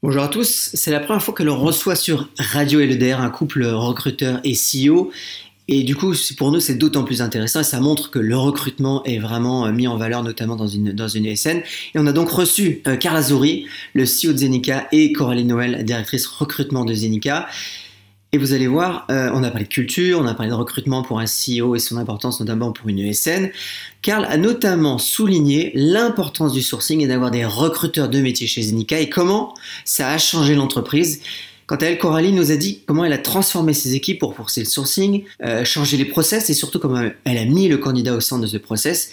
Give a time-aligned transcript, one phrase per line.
[0.00, 3.64] Bonjour à tous, c'est la première fois que l'on reçoit sur Radio LEDR un couple
[3.64, 5.10] recruteur et CEO.
[5.66, 9.02] Et du coup, pour nous, c'est d'autant plus intéressant et ça montre que le recrutement
[9.02, 11.58] est vraiment euh, mis en valeur, notamment dans une, dans une ESN.
[11.58, 11.64] Et
[11.96, 16.28] on a donc reçu euh, Carla Zouri, le CEO de Zenica, et Coralie Noël, directrice
[16.28, 17.48] recrutement de Zenica.
[18.32, 21.02] Et vous allez voir, euh, on a parlé de culture, on a parlé de recrutement
[21.02, 23.50] pour un CEO et son importance notamment pour une ESN.
[24.02, 29.00] Karl a notamment souligné l'importance du sourcing et d'avoir des recruteurs de métier chez Zenica
[29.00, 29.54] et comment
[29.86, 31.22] ça a changé l'entreprise.
[31.66, 34.60] Quant à elle, Coralie nous a dit comment elle a transformé ses équipes pour forcer
[34.60, 38.20] le sourcing, euh, changer les process et surtout comment elle a mis le candidat au
[38.20, 39.10] centre de ce process.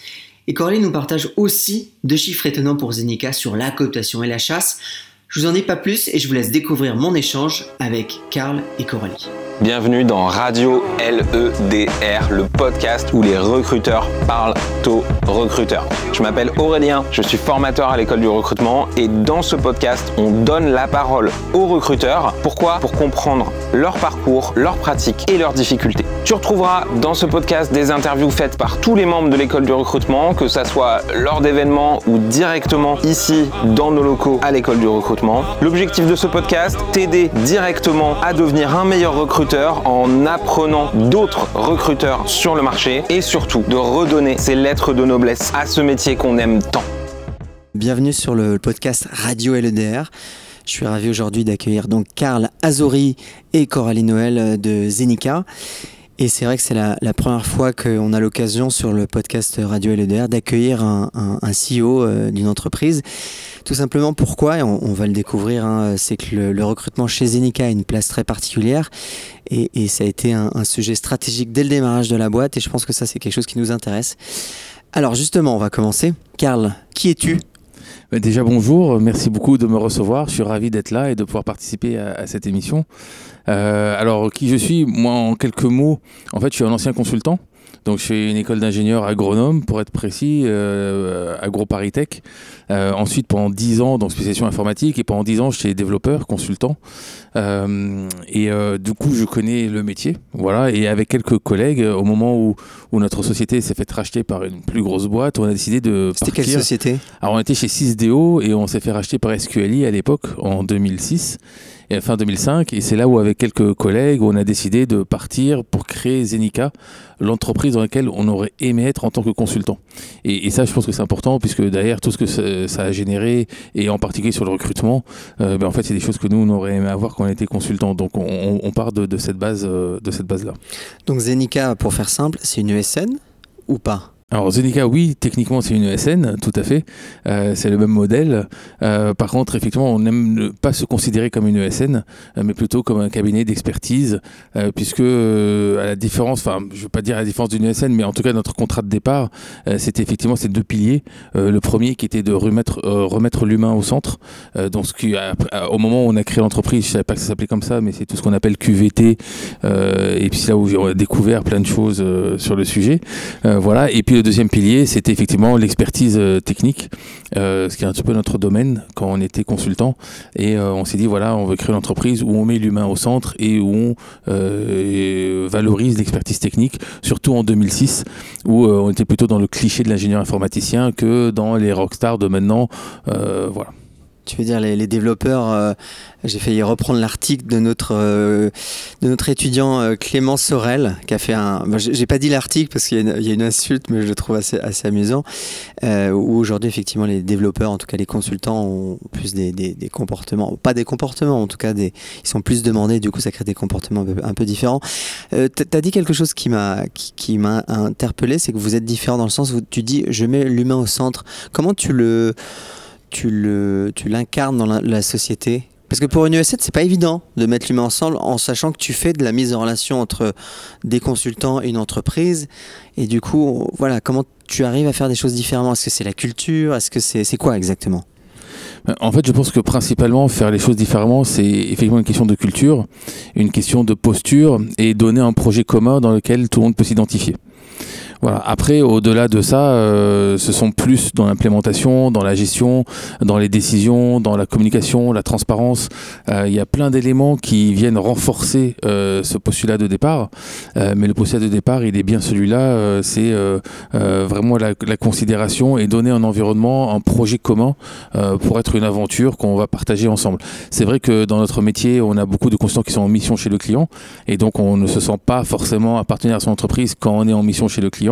[0.47, 4.37] Et Coralie nous partage aussi deux chiffres étonnants pour Zenica sur la cooptation et la
[4.37, 4.79] chasse.
[5.27, 8.61] Je vous en dis pas plus et je vous laisse découvrir mon échange avec Karl
[8.79, 9.27] et Coralie.
[9.61, 14.53] Bienvenue dans Radio LEDR, le podcast où les recruteurs parlent
[14.85, 15.85] aux recruteurs.
[16.11, 20.29] Je m'appelle Aurélien, je suis formateur à l'école du recrutement et dans ce podcast, on
[20.29, 22.33] donne la parole aux recruteurs.
[22.43, 22.79] Pourquoi?
[22.81, 26.05] Pour comprendre leur parcours, leurs pratiques et leurs difficultés.
[26.25, 29.71] Tu retrouveras dans ce podcast des interviews faites par tous les membres de l'école du
[29.73, 34.87] recrutement, que ça soit lors d'événements ou directement ici dans nos locaux à l'école du
[34.87, 35.43] recrutement.
[35.61, 42.27] L'objectif de ce podcast, t'aider directement à devenir un meilleur recruteur en apprenant d'autres recruteurs
[42.27, 46.39] sur le marché et surtout de redonner ces lettres de noblesse à ce métier qu'on
[46.39, 46.83] aime tant.
[47.75, 50.09] Bienvenue sur le podcast Radio LEDR.
[50.65, 53.17] Je suis ravi aujourd'hui d'accueillir donc Karl Azori
[53.53, 55.45] et Coralie Noël de Zenica.
[56.17, 59.93] Et c'est vrai que c'est la, première fois qu'on a l'occasion sur le podcast Radio
[59.93, 61.11] LEDR d'accueillir un,
[61.51, 63.03] CEO euh, d'une entreprise.
[63.65, 67.65] Tout simplement pourquoi, et on, va le découvrir, hein, c'est que le, recrutement chez Zenica
[67.65, 68.91] a une place très particulière
[69.49, 72.69] et, ça a été un, sujet stratégique dès le démarrage de la boîte et je
[72.69, 74.17] pense que ça c'est quelque chose qui nous intéresse.
[74.93, 76.13] Alors justement, on va commencer.
[76.37, 77.39] Karl, qui es-tu?
[78.11, 81.23] Bah, Déjà bonjour, merci beaucoup de me recevoir, je suis ravi d'être là et de
[81.23, 82.85] pouvoir participer à cette émission.
[83.47, 84.85] Euh, alors, qui je suis?
[84.85, 85.99] Moi, en quelques mots,
[86.33, 87.39] en fait, je suis un ancien consultant.
[87.85, 92.23] Donc, je fais une école d'ingénieur agronome, pour être précis, euh, AgroParisTech.
[92.71, 96.77] Euh, ensuite, pendant 10 ans, donc spécialisation informatique, et pendant 10 ans, j'étais développeur, consultant.
[97.35, 100.17] Euh, et euh, du coup, je connais le métier.
[100.33, 100.71] Voilà.
[100.71, 102.55] Et avec quelques collègues, au moment où,
[102.91, 106.11] où notre société s'est fait racheter par une plus grosse boîte, on a décidé de.
[106.15, 106.97] C'était quelle société?
[107.21, 110.63] Alors, on était chez 6DO et on s'est fait racheter par SQLI à l'époque, en
[110.63, 111.37] 2006
[111.89, 112.73] et fin 2005.
[112.73, 116.71] Et c'est là où, avec quelques collègues, on a décidé de partir pour créer Zenica,
[117.19, 119.79] l'entreprise dans laquelle on aurait aimé être en tant que consultant.
[120.23, 123.47] Et, ça, je pense que c'est important, puisque derrière tout ce que ça, a généré,
[123.73, 125.03] et en particulier sur le recrutement,
[125.41, 127.29] euh, ben, en fait, c'est des choses que nous, on aurait aimé avoir quand on
[127.29, 127.95] était consultant.
[127.95, 130.53] Donc, on, part de, cette base, euh, base-là.
[131.05, 133.17] Donc, Zenica, pour faire simple, c'est une ESN
[133.67, 134.14] ou pas?
[134.31, 136.83] Alors Zenica, oui, techniquement c'est une ESN, tout à fait.
[137.27, 138.47] Euh, c'est le même modèle.
[138.81, 142.03] Euh, par contre, effectivement, on n'aime pas se considérer comme une ESN,
[142.35, 144.19] euh, mais plutôt comme un cabinet d'expertise,
[144.75, 147.93] puisque à la différence, enfin, je ne veux pas dire à la différence d'une ESN,
[147.93, 149.29] mais en tout cas notre contrat de départ,
[149.77, 151.03] c'était effectivement ces deux piliers.
[151.35, 154.17] le premier qui était de remettre, l'humain au centre.
[154.71, 154.85] donc,
[155.69, 157.61] au moment où on a créé l'entreprise, je ne savais pas que ça s'appelait comme
[157.61, 159.17] ça, mais c'est tout ce qu'on appelle QVT.
[159.63, 162.03] et puis là où on a découvert plein de choses
[162.37, 163.01] sur le sujet.
[163.43, 163.91] voilà.
[163.91, 166.89] Et puis le deuxième pilier, c'était effectivement l'expertise euh, technique,
[167.35, 169.95] euh, ce qui est un petit peu notre domaine quand on était consultant.
[170.37, 172.85] Et euh, on s'est dit, voilà, on veut créer une entreprise où on met l'humain
[172.85, 173.95] au centre et où
[174.27, 178.05] on valorise l'expertise technique, surtout en 2006,
[178.45, 182.27] où on était plutôt dans le cliché de l'ingénieur informaticien que dans les rockstars de
[182.27, 182.69] maintenant.
[183.05, 183.71] voilà.
[184.25, 185.73] Tu veux dire les, développeurs euh,
[186.23, 188.49] J'ai failli reprendre l'article de notre euh,
[189.01, 191.63] de notre étudiant euh, Clément Sorel qui a fait un.
[191.77, 194.57] j'ai pas dit l'article parce qu'il y, a une insulte, mais je le trouve assez
[194.59, 195.23] assez amusant.
[195.83, 200.57] où aujourd'hui effectivement les développeurs, en tout cas les consultants, ont plus des, des, comportements,
[200.57, 201.91] pas des comportements, en tout cas ils
[202.23, 202.99] sont plus demandés.
[202.99, 204.79] Du coup, ça crée des comportements un peu, différents.
[205.31, 206.83] tu as dit quelque chose qui m'a
[207.15, 210.25] qui m'a interpellé, c'est que vous êtes différent dans le sens où tu dis je
[210.25, 211.25] mets l'humain au centre.
[211.51, 212.33] Comment tu le
[213.09, 217.21] tu le tu l'incarnes dans la, société parce que pour une ES7, c'est pas évident
[217.37, 220.33] de mettre l'humain ensemble en sachant que tu fais de la mise en relation entre
[220.83, 222.47] des consultants et une entreprise.
[222.97, 225.73] Et du coup, voilà, comment tu arrives à faire des choses différemment?
[225.73, 226.73] Est-ce que c'est la culture?
[226.73, 228.03] Est-ce que c'est c'est quoi exactement?
[228.99, 232.35] En fait, je pense que principalement, faire les choses différemment, c'est effectivement une question de
[232.35, 232.85] culture,
[233.35, 236.83] une question de posture et donner un projet commun dans lequel tout le monde peut
[236.83, 237.35] s'identifier.
[238.21, 238.41] Voilà.
[238.45, 242.85] Après, au-delà de ça, euh, ce sont plus dans l'implémentation, dans la gestion,
[243.21, 245.89] dans les décisions, dans la communication, la transparence.
[246.29, 250.29] Euh, il y a plein d'éléments qui viennent renforcer euh, ce postulat de départ.
[250.75, 253.01] mais le postulat de départ, il est bien celui-là.
[253.01, 253.33] c'est
[253.93, 257.75] vraiment la, la, considération et donner un environnement, un projet commun
[258.41, 260.39] pour être une aventure qu'on va partager ensemble.
[260.71, 263.35] C'est vrai que dans notre métier, on a beaucoup de consultants qui sont en mission
[263.35, 263.87] chez le client
[264.27, 267.33] et donc on ne se sent pas forcément appartenir à son entreprise quand on est
[267.33, 268.04] en mission chez le client.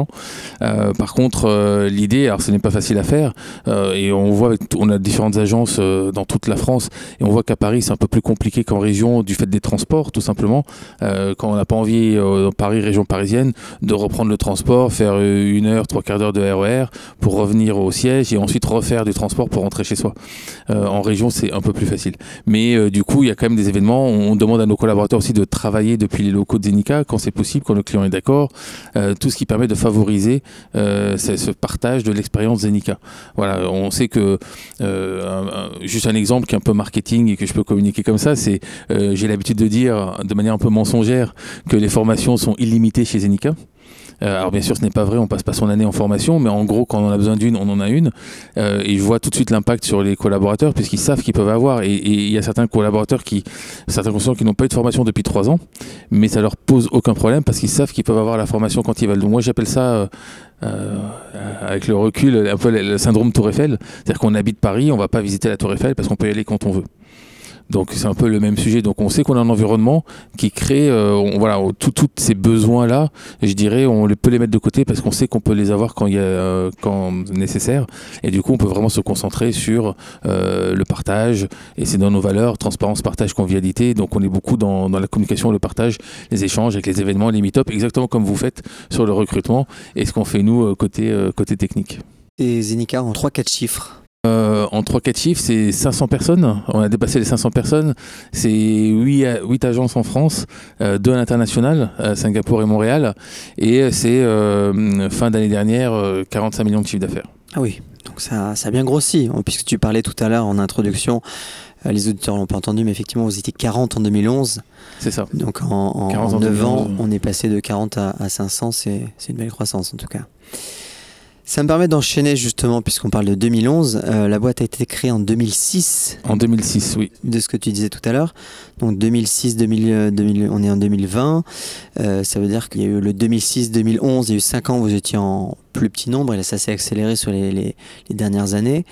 [0.62, 3.34] Euh, par contre, euh, l'idée, alors ce n'est pas facile à faire,
[3.68, 7.44] euh, et on voit, on a différentes agences dans toute la France, et on voit
[7.44, 10.64] qu'à Paris, c'est un peu plus compliqué qu'en région du fait des transports, tout simplement.
[11.00, 15.66] quand on n'a pas envie, dans Paris, région parisienne, de reprendre le transport, faire une
[15.66, 16.86] heure, trois quarts d'heure de RER e
[17.20, 20.14] pour revenir au siège et ensuite refaire du transport pour rentrer chez soi.
[20.70, 22.14] en région, c'est un peu plus facile.
[22.46, 24.08] Mais du coup, il y a quand même des événements.
[24.08, 27.32] On demande à nos collaborateurs aussi de travailler depuis les locaux de Zenica quand c'est
[27.32, 28.50] possible, quand le client est d'accord.
[29.20, 30.44] tout ce qui permet de favoriser
[30.76, 33.00] euh, ce partage de l'expérience Zenica.
[33.36, 34.40] Voilà, on sait que
[34.80, 38.18] euh, juste un exemple qui est un peu marketing et que je peux communiquer comme
[38.18, 41.36] ça, c'est euh, j'ai l'habitude de dire de manière un peu mensongère
[41.70, 43.56] que les formations sont illimitées chez Zenica.
[44.22, 46.40] Euh, alors bien sûr, ce n'est pas vrai, on passe pas son année en formation,
[46.40, 48.12] mais en gros, quand on a besoin d'une, on en a une.
[48.58, 51.84] Euh, et tout de suite l'impact sur les collaborateurs, puisqu'ils savent qu'ils peuvent avoir.
[51.84, 53.44] Et il y a certains collaborateurs qui,
[53.88, 55.60] certains consultants qui n'ont pas eu de formation depuis trois ans,
[56.12, 59.02] mais ça leur pose aucun problème parce qu'ils savent qu'ils peuvent avoir la formation quand
[59.02, 59.20] ils veulent.
[59.20, 60.10] Donc moi, j'appelle ça
[60.64, 60.98] euh,
[61.62, 63.78] avec le recul, un peu le syndrome Tour Eiffel.
[63.82, 66.32] C'est-à-dire qu'on habite Paris, on va pas visiter la Tour Eiffel parce qu'on peut y
[66.32, 66.84] aller quand on veut.
[67.70, 68.82] Donc c'est un peu le même sujet.
[68.82, 70.04] Donc on sait qu'on a un environnement
[70.38, 73.10] qui crée, euh, voilà, tous ces besoins-là,
[73.42, 75.96] je dirais, on peut les mettre de côté parce qu'on sait qu'on peut les avoir
[75.96, 77.88] quand il y a, euh, quand nécessaire.
[78.22, 79.96] Et du coup, on peut vraiment se concentrer sur
[80.26, 81.48] euh, le partage.
[81.78, 83.94] Et c'est dans nos valeurs, transparence, partage, convivialité.
[83.94, 85.98] Donc on est beaucoup dans, dans la communication, le partage,
[86.32, 88.62] les échanges avec les événements, les meet-up, exactement comme vous faites
[88.92, 92.00] sur le recrutement et ce qu'on fait nous côté côté technique.
[92.38, 96.62] Et Zenica en 3-4 chiffres euh, en 3-4 chiffres, c'est 500 personnes.
[96.70, 97.94] On a dépassé les 500 personnes.
[98.32, 100.46] C'est 8, 8 agences en France,
[100.80, 103.16] euh, 2 à l'international, Singapour et Montréal.
[103.58, 105.92] Et c'est euh, fin d'année dernière,
[106.30, 107.28] 45 euh, millions de chiffres d'affaires.
[107.54, 109.30] Ah oui, donc ça, ça a bien grossi.
[109.44, 111.22] Puisque tu parlais tout à l'heure en introduction,
[111.84, 114.62] les auditeurs l'ont pas entendu, mais effectivement, vous étiez 40 en 2011.
[115.00, 115.26] C'est ça.
[115.34, 118.72] Donc en, en, 9 ans, on est passé de 40 à, à 500.
[118.72, 120.28] C'est une belle croissance en tout cas.
[121.46, 124.02] Ça me permet d'enchaîner justement, puisqu'on parle de 2011.
[124.06, 126.20] Euh, la boîte a été créée en 2006.
[126.24, 127.12] En 2006, oui.
[127.26, 128.34] De ce que tu disais tout à l'heure.
[128.80, 131.44] Donc 2006, 2000, 2000, on est en 2020.
[132.00, 134.70] Euh, ça veut dire qu'il y a eu le 2006-2011, il y a eu 5
[134.70, 137.76] ans, vous étiez en plus petit nombre, et ça s'est accéléré sur les, les,
[138.12, 138.86] dernières années.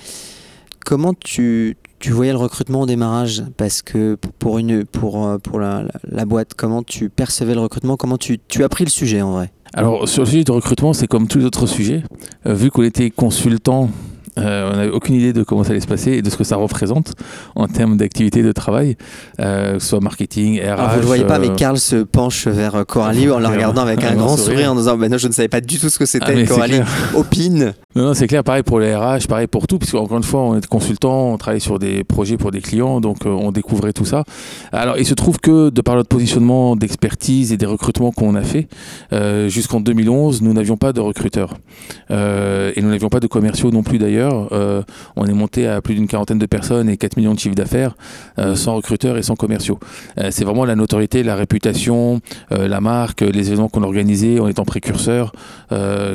[0.86, 3.44] Comment tu, tu voyais le recrutement au démarrage?
[3.56, 7.96] Parce que pour, une, pour, euh, pour la, la, boîte, comment tu percevais le recrutement?
[7.96, 9.52] Comment tu, tu as pris le sujet en vrai?
[9.74, 12.04] Alors sur le sujet du recrutement, c'est comme tous les autres sujets.
[12.46, 13.90] Euh, vu qu'on était consultant
[14.38, 16.44] euh, on n'avait aucune idée de comment ça allait se passer et de ce que
[16.44, 17.14] ça représente
[17.56, 18.96] en termes d'activité de travail,
[19.42, 20.90] euh, soit marketing, RH.
[20.90, 24.04] vous ne le voyez pas, mais Karl se penche vers Coralie en la regardant avec
[24.04, 24.72] un, grand sourire.
[24.72, 26.44] en disant bah non, Je ne savais pas du tout ce que c'était.
[26.44, 26.80] Ah, Coralie
[27.16, 27.74] opine.
[27.96, 28.44] Non, non c'est clair.
[28.44, 31.38] Pareil pour les RH, pareil pour tout, puisque encore une fois, on est consultant, on
[31.38, 34.24] travaille sur des projets pour des clients, donc on découvrait tout ça.
[34.72, 38.44] Alors, il se trouve que de par notre positionnement d'expertise et des recrutements qu'on a
[38.44, 38.68] fait,
[39.50, 41.58] jusqu'en 2011, nous n'avions pas de recruteurs.
[42.10, 44.84] et nous n'avions pas de commerciaux non plus d'ailleurs euh,
[45.16, 47.96] on est monté à plus d'une quarantaine de personnes et 4 millions de chiffres d'affaires
[48.40, 49.80] euh, sans recruteurs et sans commerciaux.
[50.18, 54.66] Euh, c'est vraiment la notoriété, la réputation, la marque, les événements qu'on organisait en étant
[54.66, 55.32] précurseurs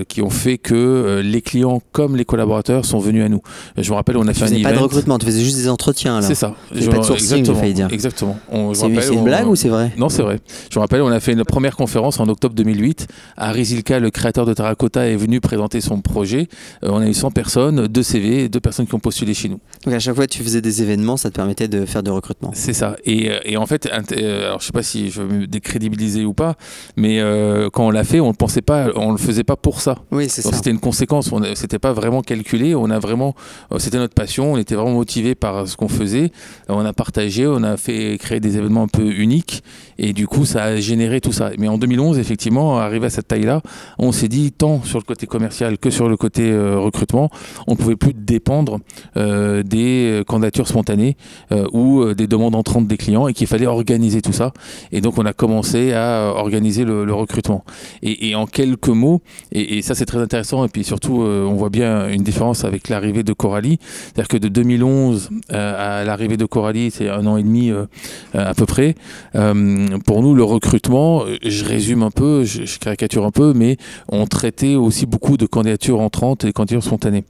[0.09, 3.41] qui ont fait que les clients comme les collaborateurs sont venus à nous.
[3.77, 4.63] Je me rappelle, on a fait un event.
[4.63, 6.21] pas de recrutement, tu faisais juste des entretiens.
[6.23, 6.55] C'est ça.
[6.71, 7.89] pas de sourcing, exactement, dire.
[7.91, 8.39] Exactement.
[8.75, 9.93] C'est une blague ou c'est vrai?
[9.97, 10.41] Non, c'est vrai.
[10.71, 13.07] Je me rappelle, on a fait une première conférence en octobre 2008.
[13.37, 16.49] Harry Zilka, le créateur de Terracotta, est venu présenter son projet.
[16.83, 19.59] on a eu 100 personnes, deux CV, deux personnes qui ont postulé chez nous.
[19.85, 22.11] Donc à chaque fois que tu faisais des événements, ça te permettait de faire de
[22.11, 22.51] recrutement.
[22.53, 22.97] C'est ça.
[23.07, 26.27] Et, euh, et, en fait, euh, alors je sais pas si je veux me décrédibiliser
[26.27, 26.57] ou pas,
[26.99, 29.81] mais euh, quand on l'a fait, on ne pensait pas, on le faisait pas pour
[29.81, 29.97] ça.
[30.11, 30.53] Oui, c'est ça.
[30.53, 31.31] C'était une conséquence.
[31.55, 32.75] C'était pas vraiment calculé.
[32.75, 33.35] On a vraiment,
[33.79, 34.53] c'était notre passion.
[34.53, 36.33] On était vraiment motivé par ce qu'on faisait.
[36.69, 39.63] On a partagé, on a fait créer des événements un peu uniques,
[39.97, 41.51] et du coup, ça a généré tout ça.
[41.59, 43.63] Mais en 2011, effectivement, arrivé à cette taille-là,
[43.99, 47.31] on s'est dit tant sur le côté commercial que sur le côté recrutement,
[47.67, 48.79] on pouvait plus dépendre
[49.15, 51.17] des candidatures spontanées
[51.73, 54.53] ou des demandes entrantes des clients et qu'il fallait organiser tout ça.
[54.93, 57.65] Et donc on a commencé à organiser le, recrutement.
[58.03, 62.09] Et, en quelques mots, et, ça c'est très intéressant, et puis surtout on voit bien
[62.09, 67.09] une différence avec l'arrivée de Coralie, c'est-à-dire que de 2011 à l'arrivée de Coralie, c'est
[67.09, 67.71] un an et demi
[68.35, 68.95] à peu près.
[69.33, 73.77] pour nous, le recrutement, je résume un peu, je, caricature un peu, mais
[74.09, 77.25] on traitait aussi beaucoup de candidatures entrantes et candidatures spontanées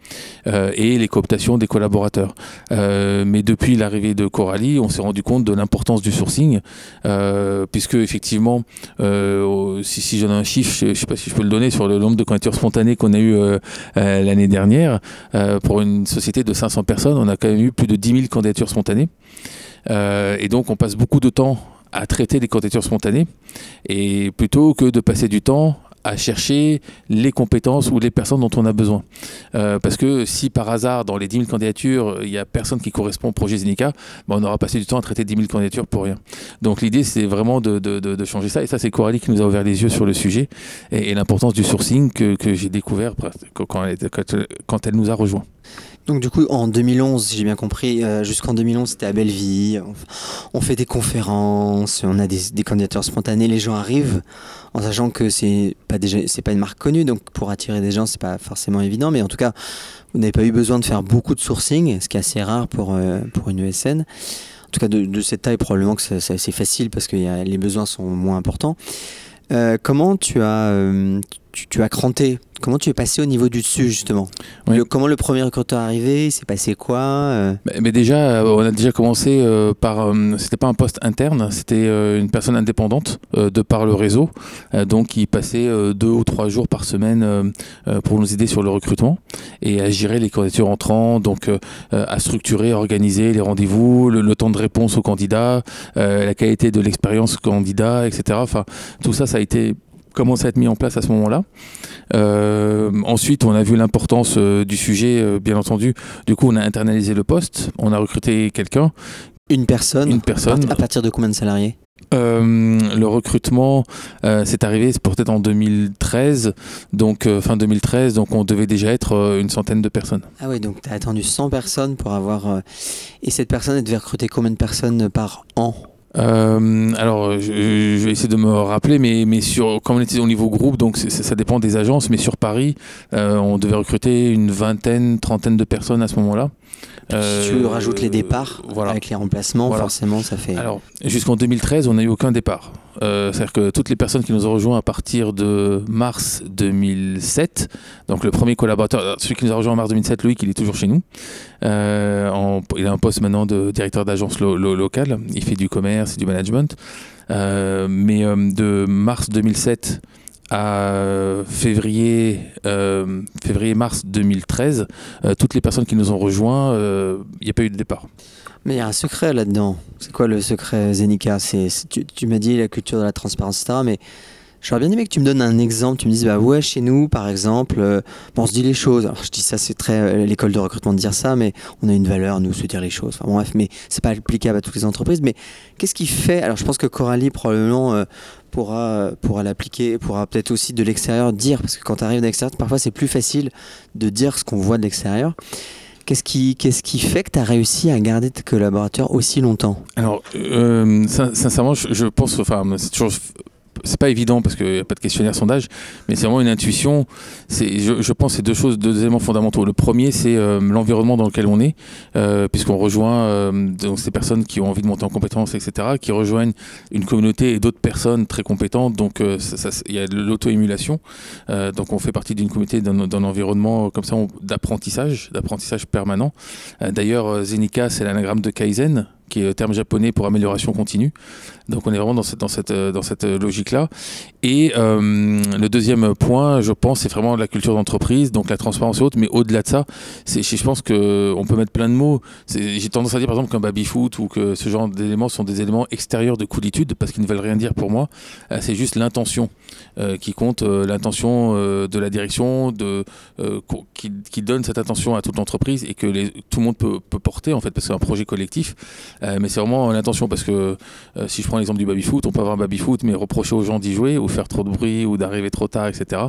[0.46, 2.35] euh, et les cooptations des collaborateurs.
[2.73, 6.61] Euh, mais depuis l'arrivée de Coralie, on s'est rendu compte de l'importance du sourcing,
[7.05, 8.63] euh, puisque effectivement,
[8.99, 11.71] si, si j'en ai un chiffre, je ne sais pas si je peux le donner
[11.71, 13.37] sur le nombre de candidatures spontanées qu'on a eu
[13.97, 15.01] l'année dernière,
[15.63, 18.23] pour une société de 500 personnes, on a quand même eu plus de 10 000
[18.29, 19.09] candidatures spontanées.
[19.89, 21.59] et donc on passe beaucoup de temps
[21.93, 23.27] à traiter les candidatures spontanées
[23.89, 28.51] et plutôt que de passer du temps à chercher les compétences ou les personnes dont
[28.57, 29.03] on a besoin.
[29.55, 32.81] Euh, parce que si par hasard, dans les 10 000 candidatures, il n'y a personne
[32.81, 33.93] qui correspond au projet Zenica,
[34.29, 36.17] ben, on aura passé du temps à traiter 10 000 candidatures pour rien.
[36.63, 38.63] Donc l'idée, c'est vraiment de, de, de, changer ça.
[38.63, 40.49] Et ça, c'est Coralie qui nous a ouvert les yeux sur le sujet
[40.93, 43.15] et, l'importance du sourcing que, que j'ai découvert
[43.55, 43.97] quand elle,
[44.67, 45.45] quand elle nous a rejoints.
[46.07, 49.83] Donc du coup, en 2011, si j'ai bien compris, euh, jusqu'en 2011, c'était à Belleville.
[50.55, 54.23] On, fait des conférences, on a des, candidatures spontanées, les gens arrivent
[54.77, 57.91] en sachant que c'est pas déjà, c'est pas une marque connue, donc pour attirer des
[57.91, 59.11] gens, c'est pas forcément évident.
[59.11, 59.53] Mais en tout cas,
[60.13, 62.69] vous n'avez pas eu besoin de faire beaucoup de sourcing, ce qui est assez rare
[62.69, 64.01] pour euh, pour une ESN.
[64.01, 68.03] En tout cas, de, cette taille, probablement que c'est facile parce que les besoins sont
[68.03, 68.77] moins importants.
[69.51, 70.75] Euh, comment tu as,
[71.57, 74.29] tu, tu, as cranté Comment tu es passé au niveau du dessus justement
[74.89, 77.55] Comment le premier recruteur est arrivé Il s'est passé quoi euh?
[77.81, 80.13] mais, déjà, euh, on a déjà commencé euh, par.
[80.39, 81.87] c'était pas un poste interne, c'était
[82.19, 84.31] une personne indépendante de par le réseau,
[84.87, 87.53] donc qui passait deux ou trois jours par semaine
[88.05, 89.19] pour nous aider sur le recrutement
[89.63, 91.51] et à gérer les candidatures entrantes, donc
[91.93, 95.63] à structurer, organiser les rendez-vous, le, temps de réponse aux candidats,
[95.95, 98.39] la qualité de l'expérience candidat, etc.
[98.43, 98.65] Enfin,
[99.03, 99.75] tout ça, ça a été
[100.17, 101.45] commencé à être mis en place à ce moment-là.
[102.15, 105.95] Euh, ensuite, on a vu l'importance euh, du sujet, euh, bien entendu.
[106.27, 108.93] Du coup, on a internalisé le poste, on a recruté quelqu'un.
[109.51, 110.69] Une personne Une personne.
[110.73, 111.77] À partir de combien de salariés?
[112.13, 113.85] Le recrutement,
[114.23, 116.55] c'est arrivé peut-être en 2013,
[116.93, 120.23] donc fin 2013, donc on devait déjà être une centaine de personnes.
[120.41, 122.63] Ah oui, donc tu as attendu 100 personnes pour avoir...
[123.23, 125.75] Et cette personne, elle devait recruter combien de personnes par an?
[126.17, 127.53] Euh, alors, je,
[128.05, 130.97] vais essayer de me rappeler, mais, mais sur, comme on était au niveau groupe, donc
[130.97, 132.75] ça dépend des agences, mais sur Paris,
[133.13, 136.51] euh, on devait recruter une vingtaine, trentaine de personnes à ce moment-là.
[137.11, 140.57] si tu rajoutes les départs avec les remplacements, forcément, ça fait.
[140.57, 142.73] Alors, jusqu'en 2013, on n'a eu aucun départ.
[143.03, 147.69] Euh, c'est-à-dire que toutes les personnes qui nous ont rejoints à partir de mars 2007,
[148.09, 150.55] donc le premier collaborateur, celui qui nous a rejoint en mars 2007, Loïc, il est
[150.55, 151.03] toujours chez nous.
[151.65, 155.19] Euh, il a un poste maintenant de directeur d'agence locale.
[155.35, 156.77] Il fait du commerce et du management.
[157.31, 160.01] Euh, mais de mars 2007
[160.49, 162.39] à février,
[163.43, 164.87] février mars 2013,
[165.39, 166.73] toutes les personnes qui nous ont rejoints,
[167.41, 168.07] il n'y a pas eu de départ.
[168.67, 169.77] Mais il y a un secret là-dedans.
[170.01, 171.39] C'est quoi le secret Zenica?
[171.39, 173.79] C'est, Tu, m'as dit la culture de la transparence, etc.
[173.85, 173.99] Mais
[174.67, 175.99] j'aurais bien aimé que tu me donnes un exemple.
[175.99, 178.01] Tu me dises, bah ouais, chez nous, par exemple, euh,
[178.37, 179.11] on se dit les choses.
[179.23, 181.93] Je dis ça, c'est très euh, l'école de recrutement de dire ça, mais on a
[181.93, 183.19] une valeur, nous, se dire les choses.
[183.21, 185.23] Enfin bref, mais c'est pas applicable à toutes les entreprises.
[185.23, 185.35] Mais
[185.79, 188.05] qu'est-ce qui fait Alors je pense que Coralie, probablement, euh,
[188.51, 192.27] pourra, pourra l'appliquer, pourra peut-être aussi de l'extérieur dire, parce que quand tu arrives de
[192.27, 193.51] l'extérieur, parfois c'est plus facile
[193.95, 195.35] de dire ce qu'on voit de l'extérieur.
[196.07, 199.83] Qu'est-ce qui, qu'est-ce qui fait que tu as réussi à garder tes collaborateurs aussi longtemps?
[199.97, 203.11] Alors, sincèrement, je, je pense, enfin, c'est toujours
[203.85, 205.69] c'est pas évident parce qu'il n'y a pas de questionnaire sondage,
[206.09, 207.07] mais c'est vraiment une intuition.
[207.49, 209.65] C'est, je, je, pense c'est deux choses, deux éléments fondamentaux.
[209.65, 211.75] Le premier, c'est euh, l'environnement dans lequel on est,
[212.17, 215.97] euh, puisqu'on rejoint euh, donc ces personnes qui ont envie de monter en compétences, etc.,
[216.01, 216.53] qui rejoignent
[216.91, 218.95] une communauté et d'autres personnes très compétentes.
[218.95, 221.01] Donc il y a de l'auto-émulation.
[221.49, 226.33] donc on fait partie d'une communauté, d'un, environnement comme ça d'apprentissage, d'apprentissage permanent.
[226.81, 231.13] D'ailleurs, Zenika, c'est l'anagramme de Kaizen qui est le terme japonais pour amélioration continue.
[231.69, 233.89] Donc on est vraiment dans cette, dans cette, dans cette logique-là.
[234.43, 239.01] Et euh, le deuxième point, je pense, c'est vraiment la culture d'entreprise, donc la transparence
[239.01, 239.19] et autres.
[239.19, 239.85] Mais au-delà de ça,
[240.27, 242.21] je pense qu'on peut mettre plein de mots.
[242.49, 245.61] J'ai tendance à dire par exemple qu'un baby-foot ou que ce genre d'éléments sont des
[245.61, 248.09] éléments extérieurs de coolitude parce qu'ils ne veulent rien dire pour moi.
[248.53, 249.51] Euh, c'est juste l'intention
[249.99, 253.05] euh, qui compte, l'intention de la direction de,
[253.95, 257.19] qui, qui, donne cette attention à toute l'entreprise et que tout le monde peut, peut
[257.19, 258.77] porter en fait parce que c'est un projet collectif.
[259.23, 260.77] Mais c'est vraiment l'intention parce que
[261.27, 263.79] si je prends l'exemple du baby-foot, on peut avoir un baby-foot, mais reprocher aux gens
[263.79, 266.23] d'y jouer ou faire trop de bruit ou d'arriver trop tard, etc.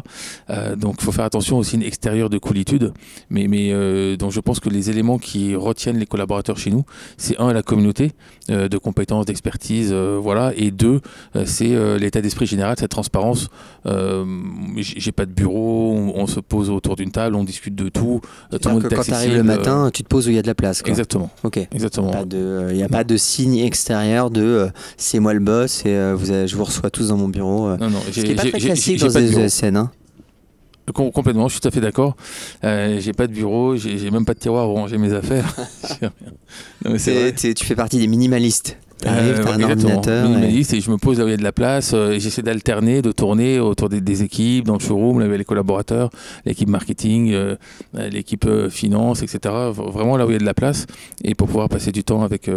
[0.77, 2.93] donc il faut faire attention aussi une extérieure de coolitude.
[3.29, 6.85] Mais, mais donc je pense que les éléments qui retiennent les collaborateurs chez nous,
[7.17, 8.11] c'est un, la communauté
[8.49, 11.01] de compétences, d'expertise, voilà, et deux,
[11.45, 13.49] c'est l'état d'esprit général, cette transparence.
[14.75, 18.21] J'ai pas de bureau, on, se pose autour d'une table, on discute de tout.
[18.51, 20.39] tout le monde que quand tu arrives le matin, tu te poses où il y
[20.39, 20.83] a de la place.
[20.85, 21.29] Exactement.
[21.43, 21.57] Ok.
[21.71, 22.11] Exactement.
[22.31, 24.67] Il n'y a pas de signe extérieur de euh,
[24.97, 27.69] c'est moi le boss et euh, vous je vous reçois tous dans mon bureau.
[27.77, 29.77] Non, non, Ce qui n'est pas très classique dans les ESN.
[29.77, 29.91] Hein.
[30.93, 32.15] complètement, je suis tout à fait d'accord.
[32.63, 35.53] Euh, j'ai pas de bureau, j'ai même pas de tiroir pour ranger mes affaires.
[36.85, 38.77] non, tu fais partie des minimalistes.
[38.99, 40.29] T'arrives, t'as un ordinateur.
[40.29, 40.81] Minimaliste et...
[40.81, 43.01] je me pose là où il y a de la place euh, et j'essaie d'alterner,
[43.01, 46.09] de tourner autour des, équipes, dans le showroom, avec les collaborateurs,
[46.45, 47.55] l'équipe marketing, euh,
[47.93, 49.53] l'équipe euh, finance, etc.
[49.71, 50.87] Vraiment là où il y a de la place
[51.23, 52.49] et pour pouvoir passer du temps avec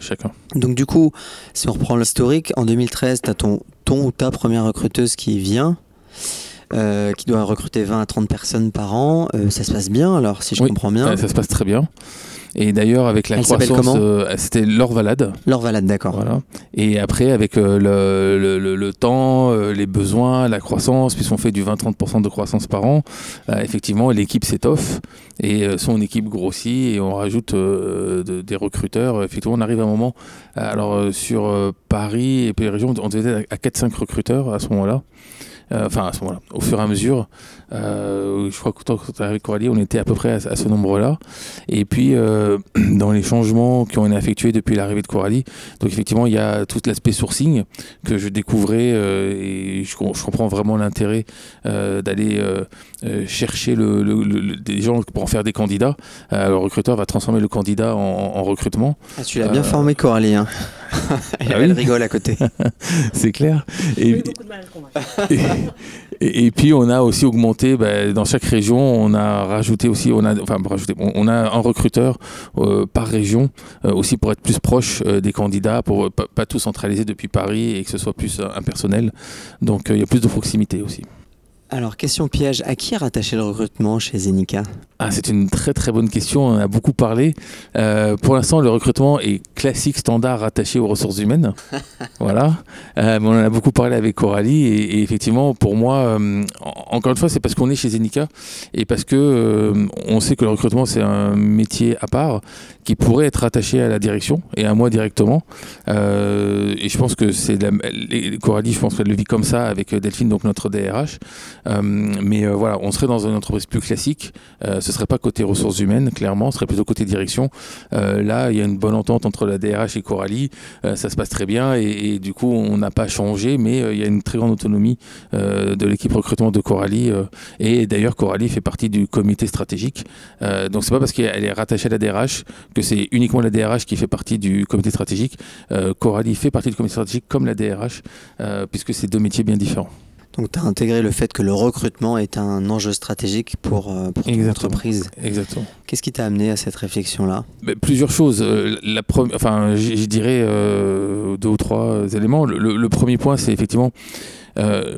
[0.00, 0.30] chacun.
[0.54, 1.12] Donc du coup,
[1.54, 5.38] si on reprend l'historique, en 2013, tu as ton, ton ou ta première recruteuse qui
[5.38, 5.76] vient.
[6.70, 9.28] qui doit recruter 20 à 30 personnes par an.
[9.48, 11.88] ça se passe bien alors, si je comprends bien Ça se passe très bien.
[12.56, 15.32] Et d'ailleurs, avec la croissance, euh, c'était Laure Valade.
[15.46, 16.16] Laure Valade, d'accord.
[16.16, 16.40] Voilà.
[16.74, 21.52] Et après, avec euh, le, le, le, temps, euh, les besoins, la croissance, puisqu'on fait
[21.52, 23.02] du 20-30% de croissance par an,
[23.48, 25.00] effectivement, l'équipe s'étoffe
[25.42, 29.22] et son équipe grossit et on rajoute des recruteurs.
[29.22, 30.14] Effectivement, on arrive à un moment,
[30.54, 35.02] alors sur Paris et puis les régions, on être à 4-5 recruteurs à ce moment-là.
[35.72, 37.28] enfin, à ce moment-là, au fur et à mesure.
[37.72, 41.18] Euh, je crois que quand avec Coralie, on était à peu près à, ce nombre-là.
[41.68, 42.58] Et puis, euh,
[42.92, 45.44] dans les changements qui ont été effectués depuis l'arrivée de Coralie,
[45.80, 47.64] donc effectivement, il y a tout l'aspect sourcing
[48.04, 51.24] que je découvrais euh, et je, comprends vraiment l'intérêt
[51.64, 52.40] d'aller
[53.26, 55.96] chercher le, des gens pour en faire des candidats.
[56.30, 58.96] le recruteur va transformer le candidat en, recrutement.
[59.18, 60.34] Ah, tu l'as bien formé, Coralie.
[60.34, 60.46] Hein.
[61.38, 62.36] Elle, ah rigole à côté.
[63.12, 63.64] C'est clair.
[63.96, 64.22] Et,
[66.22, 70.22] et, puis, on a aussi augmenté bah, dans chaque région, on a rajouté aussi, on
[70.24, 72.18] a, enfin, rajouté, on, a un recruteur
[72.58, 73.48] euh, par région
[73.86, 77.28] euh, aussi pour être plus proche euh, des candidats, pour pas, pas, tout centraliser depuis
[77.28, 79.12] Paris et que ce soit plus impersonnel.
[79.62, 81.04] Donc il y a plus de proximité aussi.
[81.72, 84.64] Alors, question piège, à qui est rattaché le recrutement chez Zenica?
[84.98, 87.32] Ah, C'est une très très bonne question, on en a beaucoup parlé.
[87.76, 91.54] Euh, pour l'instant, le recrutement est classique, standard, rattaché aux ressources humaines.
[92.20, 92.56] voilà.
[92.98, 97.12] Euh, mais on en a beaucoup parlé avec Coralie et, effectivement, pour moi, euh, encore
[97.12, 98.26] une fois, c'est parce qu'on est chez Zenica
[98.74, 99.72] et parce que
[100.08, 102.40] on sait que le recrutement, c'est un métier à part
[102.84, 105.44] qui pourrait être rattaché à la direction et à moi directement.
[105.86, 107.58] et je pense que c'est
[108.42, 111.18] Coralie, je pense qu'elle le vit comme ça avec Delphine, donc notre DRH.
[111.66, 114.32] Euh, mais euh, voilà, on serait dans une entreprise plus classique.
[114.64, 117.50] Euh, ce serait pas côté ressources humaines, clairement, ce serait plutôt côté direction.
[117.92, 120.50] là, il y a une bonne entente entre la DRH et Coralie.
[120.82, 124.02] ça se passe très bien et, du coup, on n'a pas changé, mais il y
[124.02, 124.98] a une très grande autonomie
[125.32, 127.10] de l'équipe recrutement de Coralie.
[127.58, 130.04] et d'ailleurs, Coralie fait partie du comité stratégique.
[130.70, 132.44] donc, c'est pas parce qu'elle est rattachée à la DRH
[132.74, 135.38] que c'est uniquement la DRH qui fait partie du comité stratégique.
[135.98, 138.02] Coralie fait partie du comité stratégique comme la DRH,
[138.70, 139.90] puisque c'est deux métiers bien différents.
[140.36, 144.12] Donc tu as intégré le fait que le recrutement est un enjeu stratégique pour, euh,
[144.12, 145.10] pour ton entreprise.
[145.22, 145.64] Exactement.
[145.86, 147.44] Qu'est-ce qui t'a amené à cette réflexion-là?
[147.82, 148.40] Plusieurs choses.
[148.40, 149.02] Euh, la
[149.34, 152.44] enfin, je dirais euh, deux ou trois éléments.
[152.44, 153.90] Le, premier point, c'est effectivement,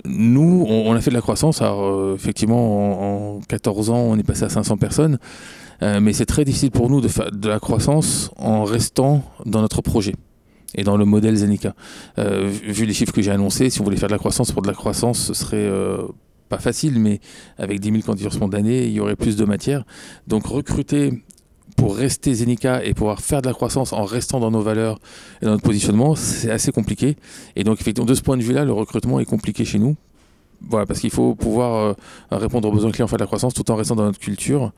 [0.04, 1.62] nous, on, a fait de la croissance.
[1.62, 5.18] Alors, effectivement, en, en, 14 ans, on est passé à 500 personnes.
[5.80, 9.80] mais c'est très difficile pour nous de faire de la croissance en restant dans notre
[9.80, 10.14] projet
[10.74, 11.74] et dans le modèle Zenica.
[12.18, 14.62] Euh, vu les chiffres que j'ai annoncés, si on voulait faire de la croissance pour
[14.62, 16.02] de la croissance, ce serait euh,
[16.48, 17.20] pas facile, mais
[17.58, 19.84] avec 10 000 candidatures spontanées, il y aurait plus de matière.
[20.26, 21.22] Donc recruter
[21.76, 24.98] pour rester Zenica et pouvoir faire de la croissance en restant dans nos valeurs
[25.40, 27.16] et dans notre positionnement, c'est assez compliqué.
[27.56, 29.96] Et donc effectivement, de ce point de vue-là, le recrutement est compliqué chez nous
[30.68, 31.94] voilà, parce qu'il faut pouvoir euh,
[32.30, 34.72] répondre aux besoins clients, faire de la croissance tout en restant dans notre culture.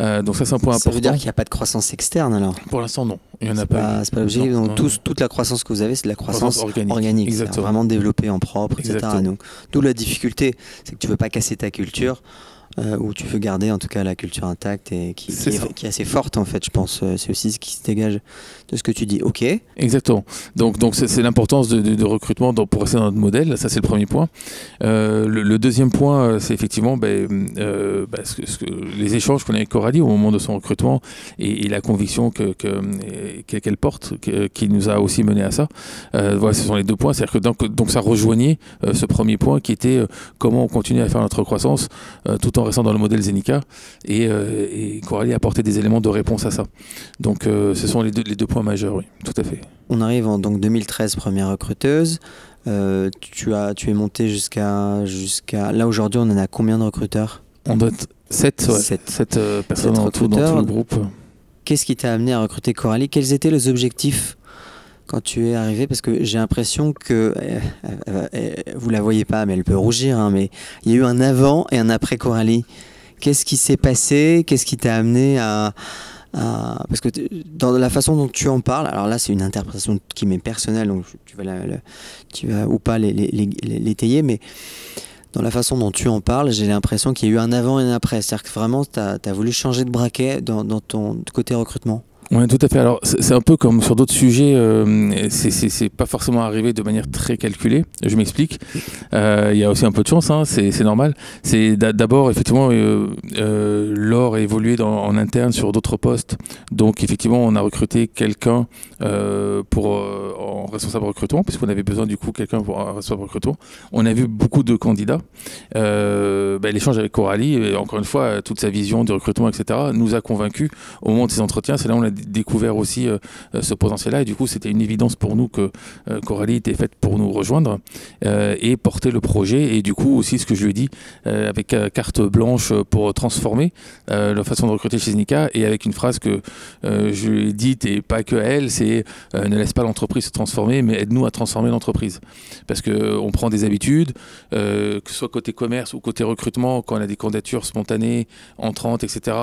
[0.00, 0.90] Euh, donc ça, c'est un point important.
[0.90, 2.54] Ça veut dire qu'il n'y a pas de croissance externe alors?
[2.70, 3.18] Pour l'instant, non.
[3.40, 4.04] Il n'y en a pas.
[4.04, 4.52] c'est pas l'objectif.
[4.52, 6.92] Donc toute la croissance que vous avez, c'est de la croissance, organique.
[6.92, 8.98] organique vraiment développée en propre, etc.
[9.22, 9.40] Donc,
[9.72, 12.22] d'où la difficulté, c'est que tu veux pas casser ta culture.
[12.78, 16.04] Euh, où tu veux garder en tout cas la culture intacte et qui, est, assez
[16.06, 17.00] forte en fait, je pense.
[17.02, 18.14] Euh, c'est aussi ce qui se dégage
[18.70, 19.20] de ce que tu dis.
[19.20, 19.44] Ok.
[19.76, 20.24] Exactement.
[20.56, 23.58] Donc donc c'est l'importance de, recrutement pour rester dans notre modèle.
[23.58, 24.28] Ça c'est le premier point.
[24.82, 28.06] Euh, le, deuxième point, c'est effectivement ben, ben,
[28.96, 31.02] les échanges qu'on a avec Coralie au moment de son recrutement
[31.38, 32.54] et, la conviction que
[33.46, 34.14] qu'elle porte,
[34.54, 35.68] qui nous a aussi mené à ça.
[36.12, 37.12] voilà, ce sont les deux points.
[37.12, 38.58] C'est-à-dire que donc, donc ça rejoignait
[38.92, 40.02] ce premier point qui était
[40.38, 41.88] comment on continue à faire notre croissance
[42.40, 43.60] tout en en restant dans le modèle Zenica.
[44.04, 46.64] Et, et Coralie a apporté des éléments de réponse à ça.
[47.20, 49.60] Donc ce sont les deux, les deux points majeurs, oui, tout à fait.
[49.88, 52.18] On arrive en donc 2013, première recruteuse.
[53.20, 55.04] tu, as, tu es monté jusqu'à.
[55.04, 57.42] jusqu'à là aujourd'hui, on en a combien de recruteurs?
[57.68, 58.56] On doit être 7,
[59.68, 60.94] personnes en tout dans tout le groupe.
[61.64, 63.08] Qu'est-ce qui t'a amené à recruter Coralie?
[63.08, 64.36] Quels étaient les objectifs
[65.12, 67.60] quand tu es arrivé Parce que j'ai l'impression que, euh,
[68.08, 70.50] euh, euh, vous la voyez pas, mais elle peut rougir, hein, mais
[70.84, 72.64] il y a eu un avant et un après Coralie.
[73.20, 74.42] Qu'est-ce qui s'est passé?
[74.46, 75.74] Qu'est-ce qui t'a amené à,
[76.32, 77.10] Parce que
[77.44, 80.88] dans la façon dont tu en parles, alors là c'est une interprétation qui m'est personnelle,
[80.88, 81.04] donc
[82.32, 84.40] tu vas, ou pas l'étayer, mais
[85.34, 87.78] dans la façon dont tu en parles, j'ai l'impression qu'il y a eu un avant
[87.80, 88.22] et un après.
[88.22, 92.02] C'est-à-dire que vraiment, tu as, as, voulu changer de braquet dans, dans ton côté recrutement?
[92.34, 92.78] Oui, tout à fait.
[92.78, 97.10] Alors, c'est un peu comme sur d'autres sujets, euh, c'est pas forcément arrivé de manière
[97.10, 97.84] très calculée.
[98.02, 98.58] Je m'explique.
[99.12, 101.12] Euh, il y a aussi un peu de chance, hein, c'est normal.
[101.42, 106.38] C'est d'abord, effectivement, euh, euh, Laure a évolué en interne sur d'autres postes.
[106.70, 108.66] Donc, effectivement, on a recruté quelqu'un
[109.68, 113.56] pour en responsable recrutement, puisqu'on avait besoin du coup quelqu'un pour un responsable recrutement.
[113.92, 115.18] On a vu beaucoup de candidats.
[115.74, 120.22] Ben, L'échange avec Coralie, encore une fois, toute sa vision du recrutement, etc., nous a
[120.22, 120.70] convaincus
[121.02, 121.76] au moment de ces entretiens.
[121.76, 123.18] C'est là où on a découvert aussi euh,
[123.54, 124.22] euh, ce potentiel-là.
[124.22, 125.70] Et du coup, c'était une évidence pour nous que
[126.08, 127.78] euh, Coralie était faite pour nous rejoindre
[128.22, 129.76] et porter le projet.
[129.76, 130.88] Et du coup, aussi ce que je lui ai dit,
[131.24, 133.72] avec carte blanche pour transformer
[134.08, 136.40] la façon de recruter chez Nika et avec une phrase que
[136.82, 139.04] je lui ai dite et pas que elle, c'est
[139.34, 142.20] ne laisse pas l'entreprise se transformer, mais aide-nous à transformer l'entreprise.
[142.66, 144.12] Parce qu'on prend des habitudes,
[144.50, 148.26] que ce soit côté commerce ou côté recrutement, quand on a des candidatures spontanées,
[148.58, 149.36] entrantes, etc.,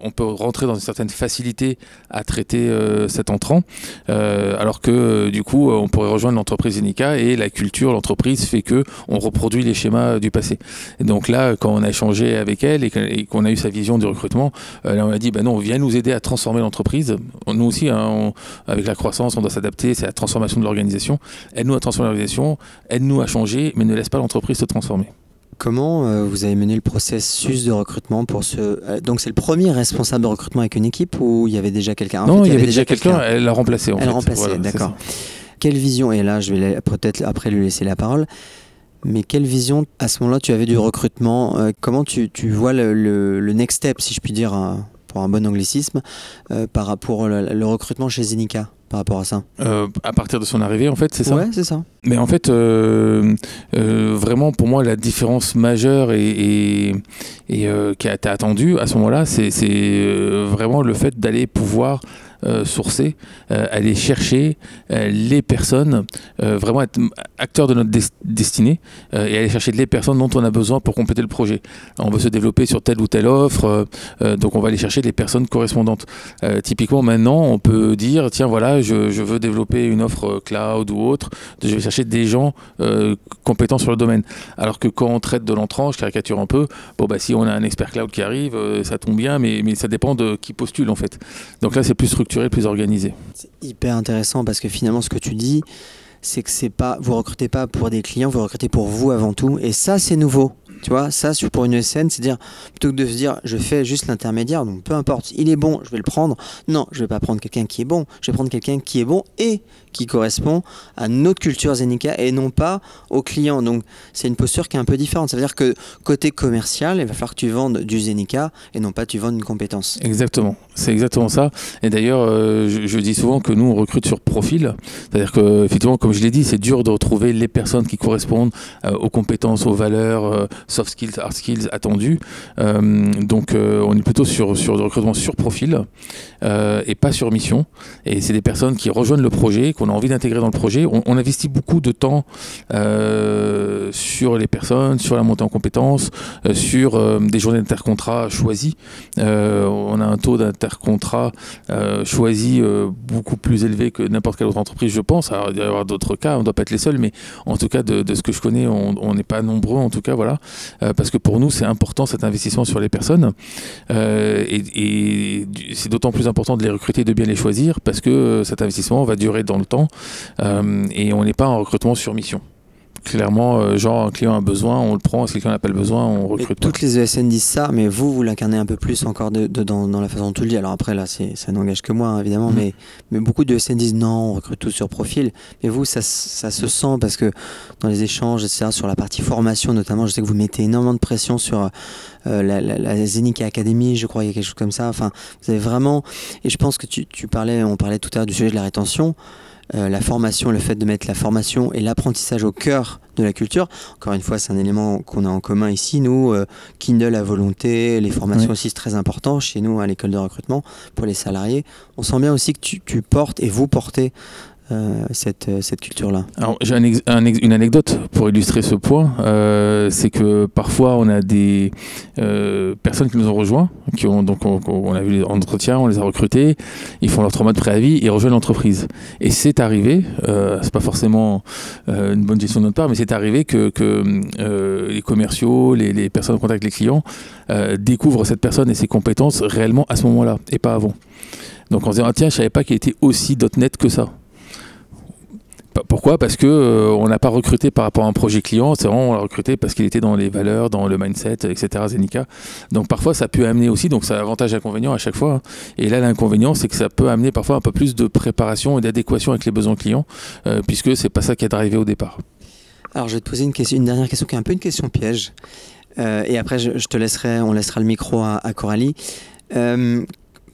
[0.00, 1.78] on peut rentrer dans une certaine facilité
[2.16, 3.62] à traiter euh, cet entrant,
[4.08, 8.46] euh, alors que euh, du coup on pourrait rejoindre l'entreprise Enica et la culture, l'entreprise
[8.46, 10.58] fait que on reproduit les schémas du passé.
[11.00, 14.06] Donc là, quand on a échangé avec elle et qu'on a eu sa vision du
[14.06, 14.52] recrutement,
[14.84, 17.16] là on a dit bah non, viens nous aider à transformer l'entreprise.
[17.46, 18.32] Nous aussi, hein,
[18.66, 21.18] avec la croissance, on doit s'adapter, c'est la transformation de l'organisation.
[21.54, 22.56] Aide-nous à transformer l'organisation,
[22.88, 25.06] aide-nous à changer, mais ne laisse pas l'entreprise se transformer.
[25.58, 29.34] Comment euh, vous avez mené le processus de recrutement pour ce euh, donc c'est le
[29.34, 32.26] premier responsable de recrutement avec une équipe ou il y avait déjà quelqu'un?
[32.26, 33.20] Non, il y, avait, déjà quelqu'un.
[33.22, 33.92] elle l'a remplacé.
[33.92, 34.94] En elle l'a remplacé, d'accord.
[35.58, 38.26] Quelle vision Et là, je vais peut-être après lui laisser la parole.
[39.04, 42.74] Mais quelle vision à ce moment-là tu avais du recrutement euh, Comment tu, tu vois
[42.74, 46.02] le, le, next step, si je puis dire, pour un bon anglicisme,
[46.72, 50.44] par rapport au le recrutement chez Zenica par rapport à ça euh, À partir de
[50.44, 51.82] son arrivée, en fait, c'est ça Ouais, c'est ça.
[52.04, 53.34] Mais en fait, euh,
[53.76, 56.94] euh, vraiment, pour moi, la différence majeure et,
[57.48, 59.50] et, qui a été attendue à ce moment-là, c'est
[60.46, 62.00] vraiment le fait d'aller pouvoir
[62.64, 63.16] sourcer,
[63.48, 64.56] aller chercher
[64.90, 66.04] les personnes,
[66.38, 67.00] vraiment être
[67.38, 67.90] acteur de notre
[68.24, 68.80] destinée
[69.12, 71.60] et aller chercher les personnes dont on a besoin pour compléter le projet.
[71.98, 73.86] On veut se développer sur telle ou telle offre,
[74.20, 76.06] donc on va aller chercher les personnes correspondantes.
[76.62, 81.30] typiquement, maintenant, on peut dire, tiens, voilà, je, veux développer une offre cloud ou autre,
[81.62, 84.22] je vais chercher des gens euh, compétents sur le domaine.
[84.56, 86.66] Alors que quand on traite de l'entrant, je caricature un peu,
[86.98, 89.62] bon bah si on a un expert cloud qui arrive, euh, ça tombe bien, mais,
[89.64, 91.18] mais ça dépend de qui postule en fait.
[91.62, 93.14] Donc là c'est plus structuré, plus organisé.
[93.34, 95.62] C'est hyper intéressant parce que finalement ce que tu dis,
[96.22, 99.32] c'est que c'est pas, vous recrutez pas pour des clients, vous recrutez pour vous avant
[99.32, 100.52] tout, et ça c'est nouveau.
[100.82, 102.36] Tu vois, ça, pour une scène, c'est dire,
[102.70, 105.80] plutôt que de se dire, je fais juste l'intermédiaire, donc peu importe, il est bon,
[105.82, 106.36] je vais le prendre.
[106.68, 109.04] Non, je vais pas prendre quelqu'un qui est bon, je vais prendre quelqu'un qui est
[109.04, 109.62] bon et
[109.96, 110.62] qui correspond
[110.96, 112.80] à notre culture Zenica et non pas
[113.10, 113.62] au client.
[113.62, 113.82] Donc,
[114.12, 115.30] c'est une posture qui est un peu différente.
[115.30, 118.80] Ça veut dire que côté commercial, il va falloir que tu vendes du Zenica et
[118.80, 119.98] non pas tu vendes une compétence.
[120.02, 121.50] Exactement, c'est exactement ça.
[121.82, 124.74] Et d'ailleurs, euh, je, dis souvent que nous, on recrute sur profil.
[125.10, 128.50] C'est-à-dire que, effectivement, comme je l'ai dit, c'est dur de retrouver les personnes qui correspondent
[128.84, 132.18] euh, aux compétences, aux valeurs, euh, soft skills, hard skills attendus.
[132.58, 135.84] Euh, donc on est plutôt sur, sur du recrutement sur profil
[136.42, 137.66] et pas sur mission.
[138.04, 140.86] Et c'est des personnes qui rejoignent le projet, qu'on a envie d'intégrer dans le projet.
[140.86, 142.24] On, investit beaucoup de temps
[143.92, 146.10] sur les personnes, sur la montée en compétences,
[146.52, 148.76] sur des journées d'intercontrat choisies.
[149.18, 151.32] on a un taux d'intercontrat
[152.04, 152.62] choisi
[153.08, 155.32] beaucoup plus élevé que n'importe quelle autre entreprise, je pense.
[155.32, 157.12] Alors, il y avoir d'autres cas, on ne doit pas être les seuls, mais
[157.46, 160.14] en tout cas, de, ce que je connais, on n'est pas nombreux, en tout cas,
[160.14, 160.38] voilà.
[160.82, 163.32] Euh, parce que pour nous, c'est important cet investissement sur les personnes.
[163.90, 168.10] Euh, et, c'est d'autant plus important de les recruter, de bien les choisir, parce que
[168.10, 169.75] euh, cet investissement va durer dans le temps
[170.40, 172.40] et on n'est pas en recrutement sur mission
[173.06, 175.74] clairement, euh, genre un client a besoin, on le prend, si client n'a pas le
[175.74, 176.58] besoin, on recrute.
[176.60, 180.00] toutes les ESN disent ça, mais vous, vous l'incarnez un peu plus encore de, dans,
[180.00, 180.56] la façon dont tu le dis.
[180.56, 182.56] Alors après, là, ça n'engage que moi, hein, évidemment, mm.
[182.56, 182.74] mais,
[183.10, 185.30] mais beaucoup de ESN disent non, on recrute tout sur profil.
[185.62, 187.30] Mais vous, ça, ça se sent parce que
[187.80, 190.94] dans les échanges, etc., sur la partie formation notamment, je sais que vous mettez énormément
[190.94, 191.70] de pression sur
[192.26, 192.96] euh, la, la,
[193.46, 194.88] Academy, je crois, il y a quelque chose comme ça.
[194.88, 195.10] Enfin,
[195.42, 196.02] vous avez vraiment,
[196.42, 198.54] et je pense que tu, tu parlais, on parlait tout à l'heure du sujet de
[198.54, 199.14] la rétention.
[199.74, 203.32] Euh, la formation, le fait de mettre la formation et l'apprentissage au cœur de la
[203.32, 203.68] culture.
[203.94, 206.00] Encore une fois, c'est un élément qu'on a en commun ici.
[206.00, 206.46] Nous, euh,
[206.78, 210.62] Kindle à volonté, les formations aussi, c'est très important chez nous à l'école de recrutement
[210.94, 211.64] pour les salariés.
[211.96, 214.12] On sent bien aussi que tu, tu portes et vous portez
[214.72, 216.26] euh, cette, euh, cette culture-là
[216.60, 221.70] j'ai une anecdote pour illustrer ce point, euh, c'est que parfois on a des
[222.82, 226.02] personnes qui nous ont rejoints, qui ont donc on, a vu l'entretien, on les a
[226.02, 226.56] recrutés,
[227.00, 228.88] ils font leur trois mois de préavis, ils rejoignent l'entreprise.
[229.20, 230.04] Et c'est arrivé,
[230.62, 231.42] c'est pas forcément
[231.86, 233.72] une bonne gestion de notre part, mais c'est arrivé que,
[234.88, 237.02] les commerciaux, les, les, personnes en contact avec les clients
[237.78, 240.94] découvrent cette personne et ses compétences réellement à ce moment-là et pas avant.
[241.70, 244.10] Donc on se dit ah, tiens je savais pas qu'il était aussi .net que ça.
[245.88, 246.18] Pourquoi?
[246.18, 249.10] Parce que euh, on n'a pas recruté par rapport à un projet client, c'est vraiment
[249.10, 251.84] on l'a recruté parce qu'il était dans les valeurs, dans le mindset, etc.
[251.88, 252.26] Zenica.
[252.72, 255.34] Donc parfois ça peut amener aussi, donc ça avantage inconvénient à chaque fois.
[255.34, 255.42] Hein.
[255.78, 258.80] Et là l'inconvénient c'est que ça peut amener parfois un peu plus de préparation et
[258.80, 260.06] d'adéquation avec les besoins clients,
[260.46, 262.18] euh, puisque c'est pas ça qui est arrivé au départ.
[262.94, 265.32] Alors je vais te poser une, dernière question qui est un peu une question piège.
[265.98, 268.94] Euh, et après je, te laisserai, on laissera le micro à, à Coralie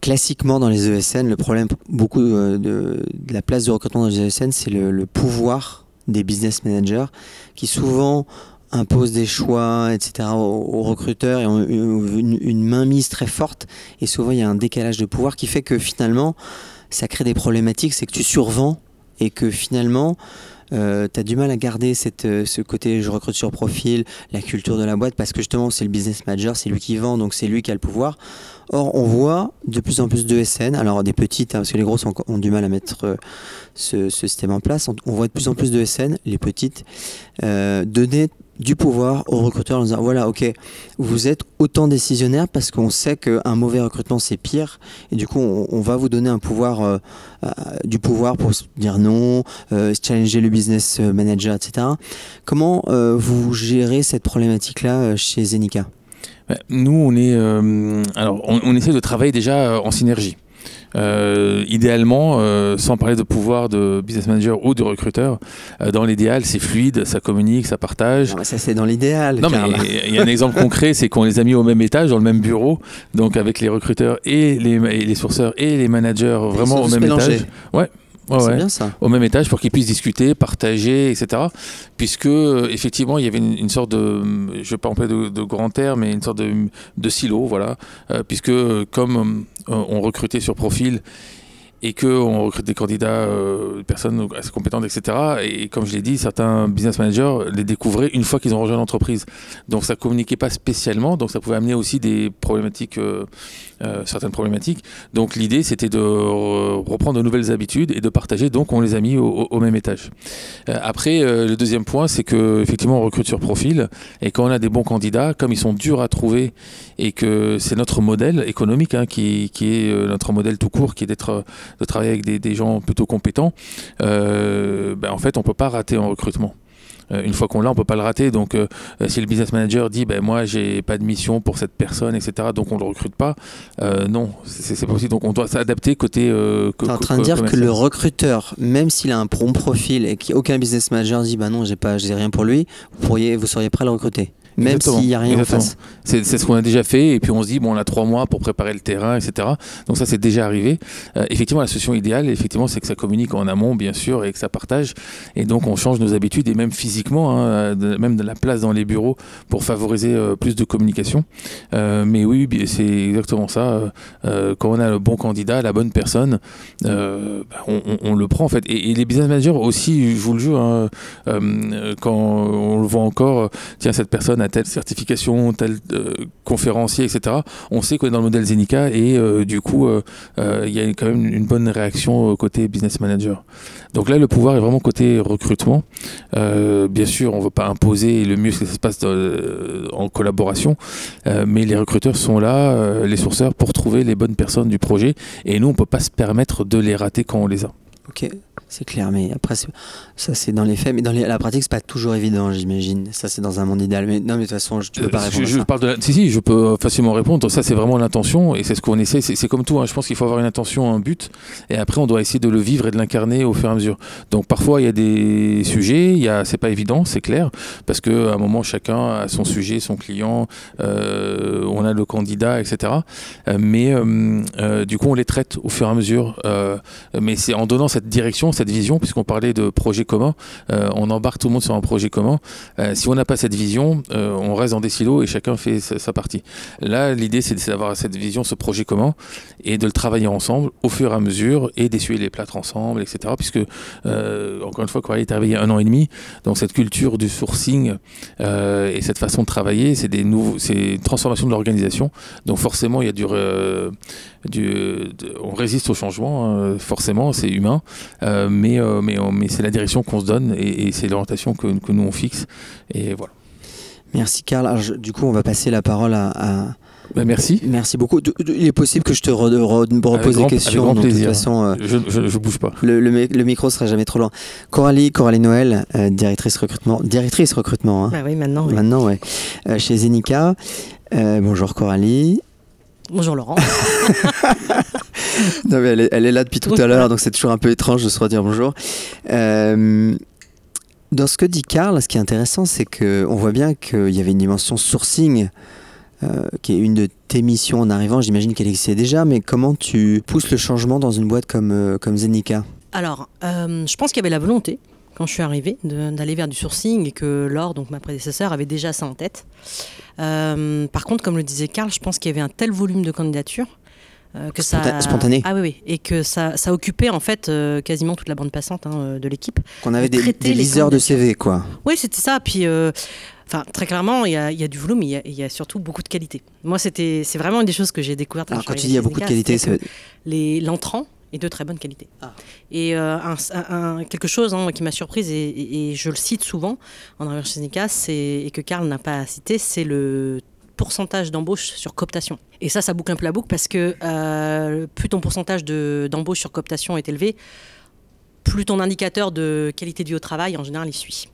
[0.03, 4.21] classiquement dans les ESN, le problème beaucoup euh, de, la place de recrutement dans les
[4.21, 7.07] ESN, c'est le, pouvoir des business managers
[7.55, 8.27] qui souvent
[8.73, 10.31] imposent des choix, etc.
[10.35, 13.67] aux, recruteurs et ont une, mainmise très forte.
[14.01, 16.35] Et souvent, il y a un décalage de pouvoir qui fait que finalement,
[16.91, 17.95] ça crée des problématiques.
[17.95, 18.81] C'est que tu survends
[19.21, 20.17] et que finalement,
[20.73, 21.93] euh, tu as du mal à garder
[22.25, 25.71] euh, ce côté je recrute sur profil, la culture de la boîte, parce que justement
[25.71, 28.17] c'est le business manager, c'est lui qui vend, donc c'est lui qui a le pouvoir.
[28.73, 31.77] Or, on voit de plus en plus de SN, alors des petites, hein, parce que
[31.77, 33.17] les grosses ont, du mal à mettre euh,
[33.75, 36.85] ce, système en place, on, voit de plus en plus de SN, les petites,
[37.41, 40.53] donner du pouvoir aux recruteurs en disant voilà ok
[40.99, 44.79] vous êtes autant décisionnaire parce qu'on sait qu'un mauvais recrutement c'est pire.
[45.11, 46.99] Et du coup on, va vous donner un pouvoir euh,
[47.45, 47.49] euh,
[47.85, 51.87] du pouvoir pour dire non euh, challenger le business manager etc
[52.45, 55.87] comment vous gérez cette problématique là chez Zenica
[56.69, 57.35] nous on est
[58.17, 60.37] alors on, essaie de travailler déjà en synergie
[60.95, 65.39] euh, idéalement, euh, sans parler de pouvoir de business manager ou de recruteur,
[65.81, 68.35] euh, dans l'idéal, c'est fluide, ça communique, ça partage.
[68.43, 69.41] ça, c'est dans l'idéal.
[69.41, 69.59] Non, mais
[70.07, 72.19] il y a un exemple concret, c'est qu'on les a mis au même étage, dans
[72.19, 72.79] le même bureau,
[73.15, 77.47] donc avec les recruteurs et les, les sourceurs et les managers vraiment au même étage.
[77.73, 77.89] Ouais,
[78.41, 78.93] c'est bien ça.
[79.01, 81.43] Au même étage pour qu'ils puissent discuter, partager, etc.
[81.97, 85.29] Puisque euh, effectivement il y avait une, sorte de, je ne vais pas employer de,
[85.29, 87.77] de grand terme, mais une sorte de, de silo, voilà.
[88.11, 91.03] Euh, puisque euh, comme on recrutait sur profil
[91.83, 95.17] et qu'on recrute des candidats, euh, personnes assez compétentes, etc.
[95.43, 98.77] Et comme je l'ai dit, certains business managers les découvraient une fois qu'ils ont rejoint
[98.77, 99.27] l'entreprise.
[99.69, 103.27] Donc ça communiquait pas spécialement, donc ça pouvait amener aussi des problématiques, euh,
[103.83, 104.85] euh, certaines problématiques.
[105.13, 108.49] Donc l'idée c'était de reprendre de nouvelles habitudes et de partager.
[108.49, 110.11] Donc on les a mis au, même étage.
[110.67, 113.89] Après, le deuxième point, c'est que effectivement on recrute sur profil
[114.21, 116.53] et quand on a des bons candidats, comme ils sont durs à trouver
[116.99, 121.07] et que c'est notre modèle économique hein, qui, est notre modèle tout court, qui est
[121.07, 121.45] d'être
[121.81, 123.53] de travailler avec des, gens plutôt compétents,
[124.03, 126.55] euh, ben en fait, on peut pas rater en recrutement
[127.11, 128.31] euh, une fois qu'on l'a, on peut pas le rater.
[128.31, 128.67] Donc, euh,
[129.07, 132.49] si le business manager dit, ben moi, j'ai pas de mission pour cette personne, etc.,
[132.55, 133.35] donc on le recrute pas,
[134.09, 135.11] non, c'est pas possible.
[135.11, 136.33] Donc, on doit s'adapter côté.
[136.79, 140.07] Tu es en train de dire que le recruteur, même s'il a un bon profil
[140.07, 143.37] et qu'aucun business manager dit, bah non, j'ai pas, j'ai rien pour lui, vous pourriez,
[143.37, 144.33] vous seriez prêt à le recruter?
[144.57, 145.77] Même s'il n'y a rien en face.
[146.05, 148.05] C'est ce qu'on a déjà fait, et puis on se dit, bon, on a trois
[148.05, 149.49] mois pour préparer le terrain, etc.
[149.87, 150.79] Donc ça, c'est déjà arrivé.
[151.17, 154.33] Euh, effectivement, la solution idéale, effectivement, c'est que ça communique en amont, bien sûr, et
[154.33, 154.95] que ça partage.
[155.37, 158.73] Et donc, on change nos habitudes, et même physiquement, hein, même de la place dans
[158.73, 159.17] les bureaux,
[159.49, 161.25] pour favoriser euh, plus de communication.
[161.75, 163.93] Euh, mais oui, c'est exactement ça.
[164.25, 166.39] quand on a le bon candidat, la bonne personne,
[166.83, 167.19] bah,
[167.69, 168.65] on, le prend, en fait.
[168.67, 170.91] Et, les business managers aussi, je vous le jure, hein,
[172.01, 177.37] quand on le voit encore, tiens, cette personne telle certification, tel euh, conférencier, etc.
[177.71, 180.03] On sait qu'on est dans le modèle Zenica et euh, du coup, euh,
[180.65, 183.45] il y a quand même une bonne réaction côté business manager.
[183.95, 185.83] Donc là, le pouvoir est vraiment côté recrutement.
[186.33, 189.01] bien sûr, on ne veut pas imposer, le mieux que ça se passe
[189.93, 190.77] en collaboration,
[191.47, 195.61] mais les recruteurs sont là, les sourceurs, pour trouver les bonnes personnes du projet et
[195.61, 197.73] nous, on ne peut pas se permettre de les rater quand on les a.
[198.09, 198.29] Ok,
[198.73, 199.69] C'est clair, mais après, ça
[200.17, 203.09] c'est dans les faits, mais dans la pratique, c'est pas toujours évident, j'imagine.
[203.13, 204.07] Ça c'est dans un monde idéal.
[204.07, 205.47] Mais non, mais de toute façon, je ne peux pas euh, répondre.
[205.47, 207.51] Je, parle de Si, si, je peux facilement répondre.
[207.51, 209.21] Ça c'est vraiment l'intention et c'est ce qu'on essaie.
[209.21, 209.85] C'est comme tout, hein.
[209.85, 211.31] je pense qu'il faut avoir une intention, un but,
[211.69, 213.75] et après on doit essayer de le vivre et de l'incarner au fur et à
[213.75, 213.99] mesure.
[214.31, 216.47] Donc parfois il y a des sujets, il y a...
[216.47, 217.51] c'est pas évident, c'est clair,
[217.85, 220.47] parce qu'à un moment chacun a son sujet, son client,
[220.81, 222.91] euh, on a le candidat, etc.
[223.49, 223.95] Euh, mais
[224.87, 226.41] du coup on les traite au fur et à mesure.
[227.21, 230.35] mais c'est en donnant cette direction, cette vision, puisqu'on parlait de projet commun,
[230.73, 232.39] euh, on embarque tout le monde sur un projet commun.
[232.79, 235.57] Euh, si on n'a pas cette vision, euh, on reste dans des silos et chacun
[235.57, 236.43] fait sa, partie.
[236.81, 239.15] Là, l'idée, c'est d'avoir cette vision, ce projet commun,
[239.65, 243.03] et de le travailler ensemble au fur et à mesure, et d'essuyer les plâtres ensemble,
[243.03, 243.35] etc.
[243.37, 243.59] Puisque,
[244.05, 246.09] encore une fois, Coralie est arrivé il y a un an et demi,
[246.45, 247.95] donc cette culture du sourcing
[248.41, 252.11] et cette façon de travailler, c'est des nouveaux, c'est une transformation de l'organisation.
[252.47, 253.25] Donc forcément, il y a du,
[255.43, 257.83] on résiste au changement, hein, forcément, c'est humain,
[258.23, 261.79] euh, mais, euh, mais, mais c'est la direction qu'on se donne et, c'est l'orientation que,
[261.79, 262.47] que, nous on fixe.
[262.93, 263.33] Et voilà.
[264.15, 264.99] Merci Karl.
[264.99, 266.75] du coup, on va passer la parole à,
[267.15, 267.61] bah, merci.
[267.65, 268.21] Merci beaucoup.
[268.47, 270.95] Il est possible que je te repose des questions.
[270.95, 272.73] de toute façon, euh, je, je, bouge pas.
[272.83, 274.31] Le, le, micro sera jamais trop loin.
[274.71, 278.07] Coralie, Coralie Noël, directrice recrutement, directrice recrutement.
[278.07, 278.09] Hein.
[278.13, 278.67] Bah oui, maintenant.
[278.67, 278.75] Oui.
[278.75, 279.21] Maintenant, ouais.
[279.79, 280.55] chez Zenica.
[281.13, 282.41] bonjour Coralie.
[283.13, 283.57] Bonjour Laurent.
[285.71, 288.19] elle, est, là depuis tout à l'heure, donc c'est toujours un peu étrange de se
[288.19, 288.73] redire bonjour.
[289.29, 290.17] Euh,
[291.13, 294.21] dans ce que dit Karl, ce qui est intéressant, c'est qu'on voit bien qu'il y
[294.21, 295.51] avait une dimension sourcing,
[296.23, 298.23] euh, qui est une de tes missions en arrivant.
[298.23, 301.99] J'imagine qu'elle existait déjà, mais comment tu pousses le changement dans une boîte comme, euh,
[301.99, 302.65] comme Zenica?
[302.93, 304.79] Alors, je pense qu'il y avait la volonté
[305.15, 308.67] quand je suis arrivée d'aller vers du sourcing et que Laure, donc ma prédécesseur, avait
[308.67, 309.47] déjà ça en tête.
[310.19, 313.03] Euh, par contre, comme le disait Karl, je pense qu'il y avait un tel volume
[313.03, 313.79] de candidatures
[314.35, 317.83] euh, que ça spontané ah oui, oui et que ça, ça occupait en fait euh,
[317.83, 321.35] quasiment toute la bande passante hein, de l'équipe qu'on avait des, des liseurs de CV
[321.35, 322.67] quoi oui c'était ça puis
[323.53, 325.49] Enfin, très clairement, il y, a, il y, a, du volume, mais il y a,
[325.51, 326.41] surtout beaucoup de qualité.
[326.65, 328.51] Moi, c'était, c'est vraiment une des choses que j'ai découvertes.
[328.51, 329.79] Alors, quand tu dis il y a beaucoup de qualité, c'est
[330.25, 332.09] l'entrant est de très bonne qualité.
[332.21, 332.33] Ah.
[332.71, 336.79] Et un, quelque chose hein, qui m'a surprise, et, je le cite souvent
[337.19, 337.63] en arrivant chez
[338.09, 340.41] et que Karl n'a pas cité, c'est le
[340.77, 342.39] pourcentage d'embauche sur cooptation.
[342.61, 346.41] Et ça, ça boucle un peu la boucle parce que euh, plus ton pourcentage d'embauche
[346.41, 347.37] sur cooptation est élevé,
[348.43, 351.29] plus ton indicateur de qualité de vie au travail, en général, il suit.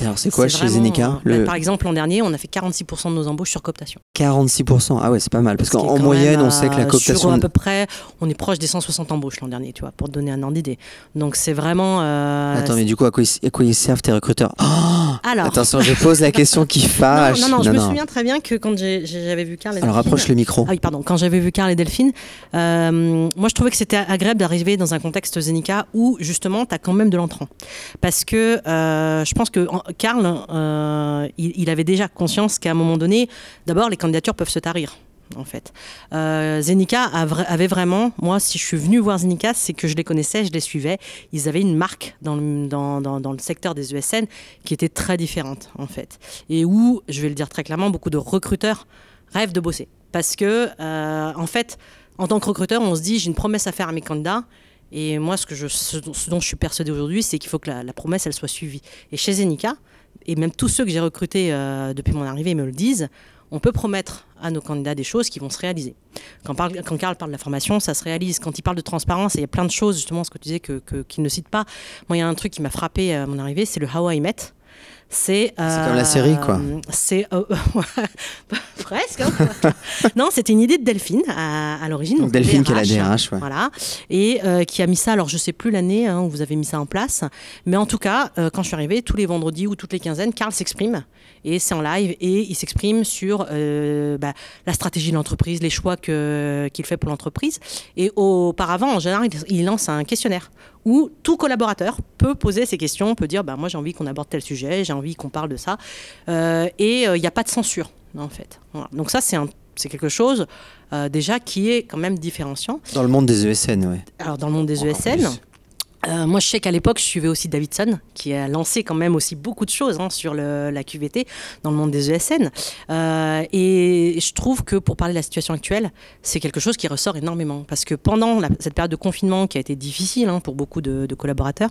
[0.00, 3.14] Alors, c'est quoi chez Zenica bah, Par exemple, l'an dernier, on a fait 46% de
[3.14, 4.00] nos embauches sur cooptation.
[4.18, 5.56] 46% Ah ouais, c'est pas mal.
[5.56, 7.16] Parce qu'en moyenne, on sait que la cooptation.
[7.16, 7.86] Sur à peu près,
[8.20, 10.54] on est proche des 160 embauches l'an dernier, tu vois, pour te donner un ordre
[10.54, 10.78] d'idée.
[11.14, 12.00] Donc, c'est vraiment.
[12.02, 13.22] Euh, Attends, mais du coup, à quoi,
[13.60, 14.54] ils, servent tes recruteurs?
[14.60, 14.64] Oh
[15.22, 15.46] Alors...
[15.46, 17.40] Attention, je pose la question qui fâche.
[17.40, 20.28] Non, non, je me souviens très bien que quand j'avais vu Carl et Alors, rapproche
[20.28, 20.64] le micro.
[20.66, 21.02] Ah oui, pardon.
[21.02, 22.12] Quand j'avais vu Carl et Delphine,
[22.54, 26.74] euh, moi, je trouvais que c'était agréable d'arriver dans un contexte Zenica où, justement, tu
[26.74, 27.48] as quand même de l'entrant.
[28.00, 29.66] Parce que euh, je pense que
[29.98, 33.28] Karl, euh, il, avait déjà conscience qu'à un moment donné,
[33.66, 34.96] d'abord, les candidatures peuvent se tarir.
[35.36, 35.72] En fait,
[36.12, 40.04] euh, Zenica avait vraiment, moi, si je suis venu voir Zenica, c'est que je les
[40.04, 40.98] connaissais, je les suivais.
[41.32, 44.26] Ils avaient une marque dans le, dans, dans, le secteur des ESN
[44.66, 46.18] qui était très différente, en fait,
[46.50, 48.86] et où, je vais le dire très clairement, beaucoup de recruteurs
[49.32, 51.78] rêvent de bosser, parce que, en fait,
[52.18, 54.44] en tant que recruteur, on se dit, j'ai une promesse à faire à mes candidats,
[54.92, 58.34] et moi, ce, dont je suis persuadée aujourd'hui, c'est qu'il faut que la, promesse, elle
[58.34, 58.82] soit suivie.
[59.10, 59.76] Et chez Zenica,
[60.26, 63.08] et même tous ceux que j'ai recrutés euh, depuis mon arrivée me le disent,
[63.50, 65.94] on peut promettre à nos candidats des choses qui vont se réaliser.
[66.44, 68.38] Quand, parle, Karl parle de la formation, ça se réalise.
[68.38, 70.44] Quand il parle de transparence, il y a plein de choses, justement, ce que tu
[70.44, 71.64] disais, qu'il que, ne cite pas.
[72.08, 74.10] Moi, il y a un truc qui m'a frappé à mon arrivée, c'est le How
[74.10, 74.52] I Met.
[75.14, 76.54] C'est comme la série, quoi.
[76.54, 77.44] Euh, c'est euh,
[78.82, 79.20] presque.
[79.20, 79.72] Hein.
[80.16, 82.30] non, c'était une idée de Delphine à, l'origine.
[82.30, 83.70] Delphine qui est la DRH, voilà,
[84.08, 85.12] et euh, qui a mis ça.
[85.12, 87.24] Alors je sais plus l'année hein, où vous avez mis ça en place,
[87.66, 90.32] mais en tout cas, quand je suis arrivée, tous les vendredis ou toutes les quinzaines,
[90.32, 91.04] Karl s'exprime
[91.44, 94.32] et c'est en live et il s'exprime sur bah,
[94.66, 97.58] la stratégie de l'entreprise, les choix qu'il fait pour l'entreprise.
[97.96, 100.50] Et auparavant, en général, il lance un questionnaire
[100.84, 104.28] où tout collaborateur peut poser ses questions, peut dire bah, moi j'ai envie qu'on aborde
[104.28, 105.78] tel sujet, j'ai envie qu'on parle de ça.
[106.28, 108.60] Euh, et il euh, n'y a pas de censure, en fait.
[108.92, 109.36] Donc ça, c'est
[109.74, 110.46] c'est quelque chose
[110.92, 112.80] euh, déjà qui est quand même différenciant.
[112.92, 113.98] Dans le monde des ESN, oui.
[114.18, 115.26] Alors dans le monde des ESN,
[116.08, 119.14] euh, moi, je sais qu'à l'époque, je suivais aussi Davidson, qui a lancé quand même
[119.14, 121.26] aussi beaucoup de choses hein, sur la QVT
[121.62, 122.50] dans le monde des ESN.
[122.90, 126.88] Euh, et je trouve que pour parler de la situation actuelle, c'est quelque chose qui
[126.88, 127.64] ressort énormément.
[127.68, 131.06] Parce que pendant cette période de confinement qui a été difficile hein, pour beaucoup de,
[131.06, 131.70] de collaborateurs,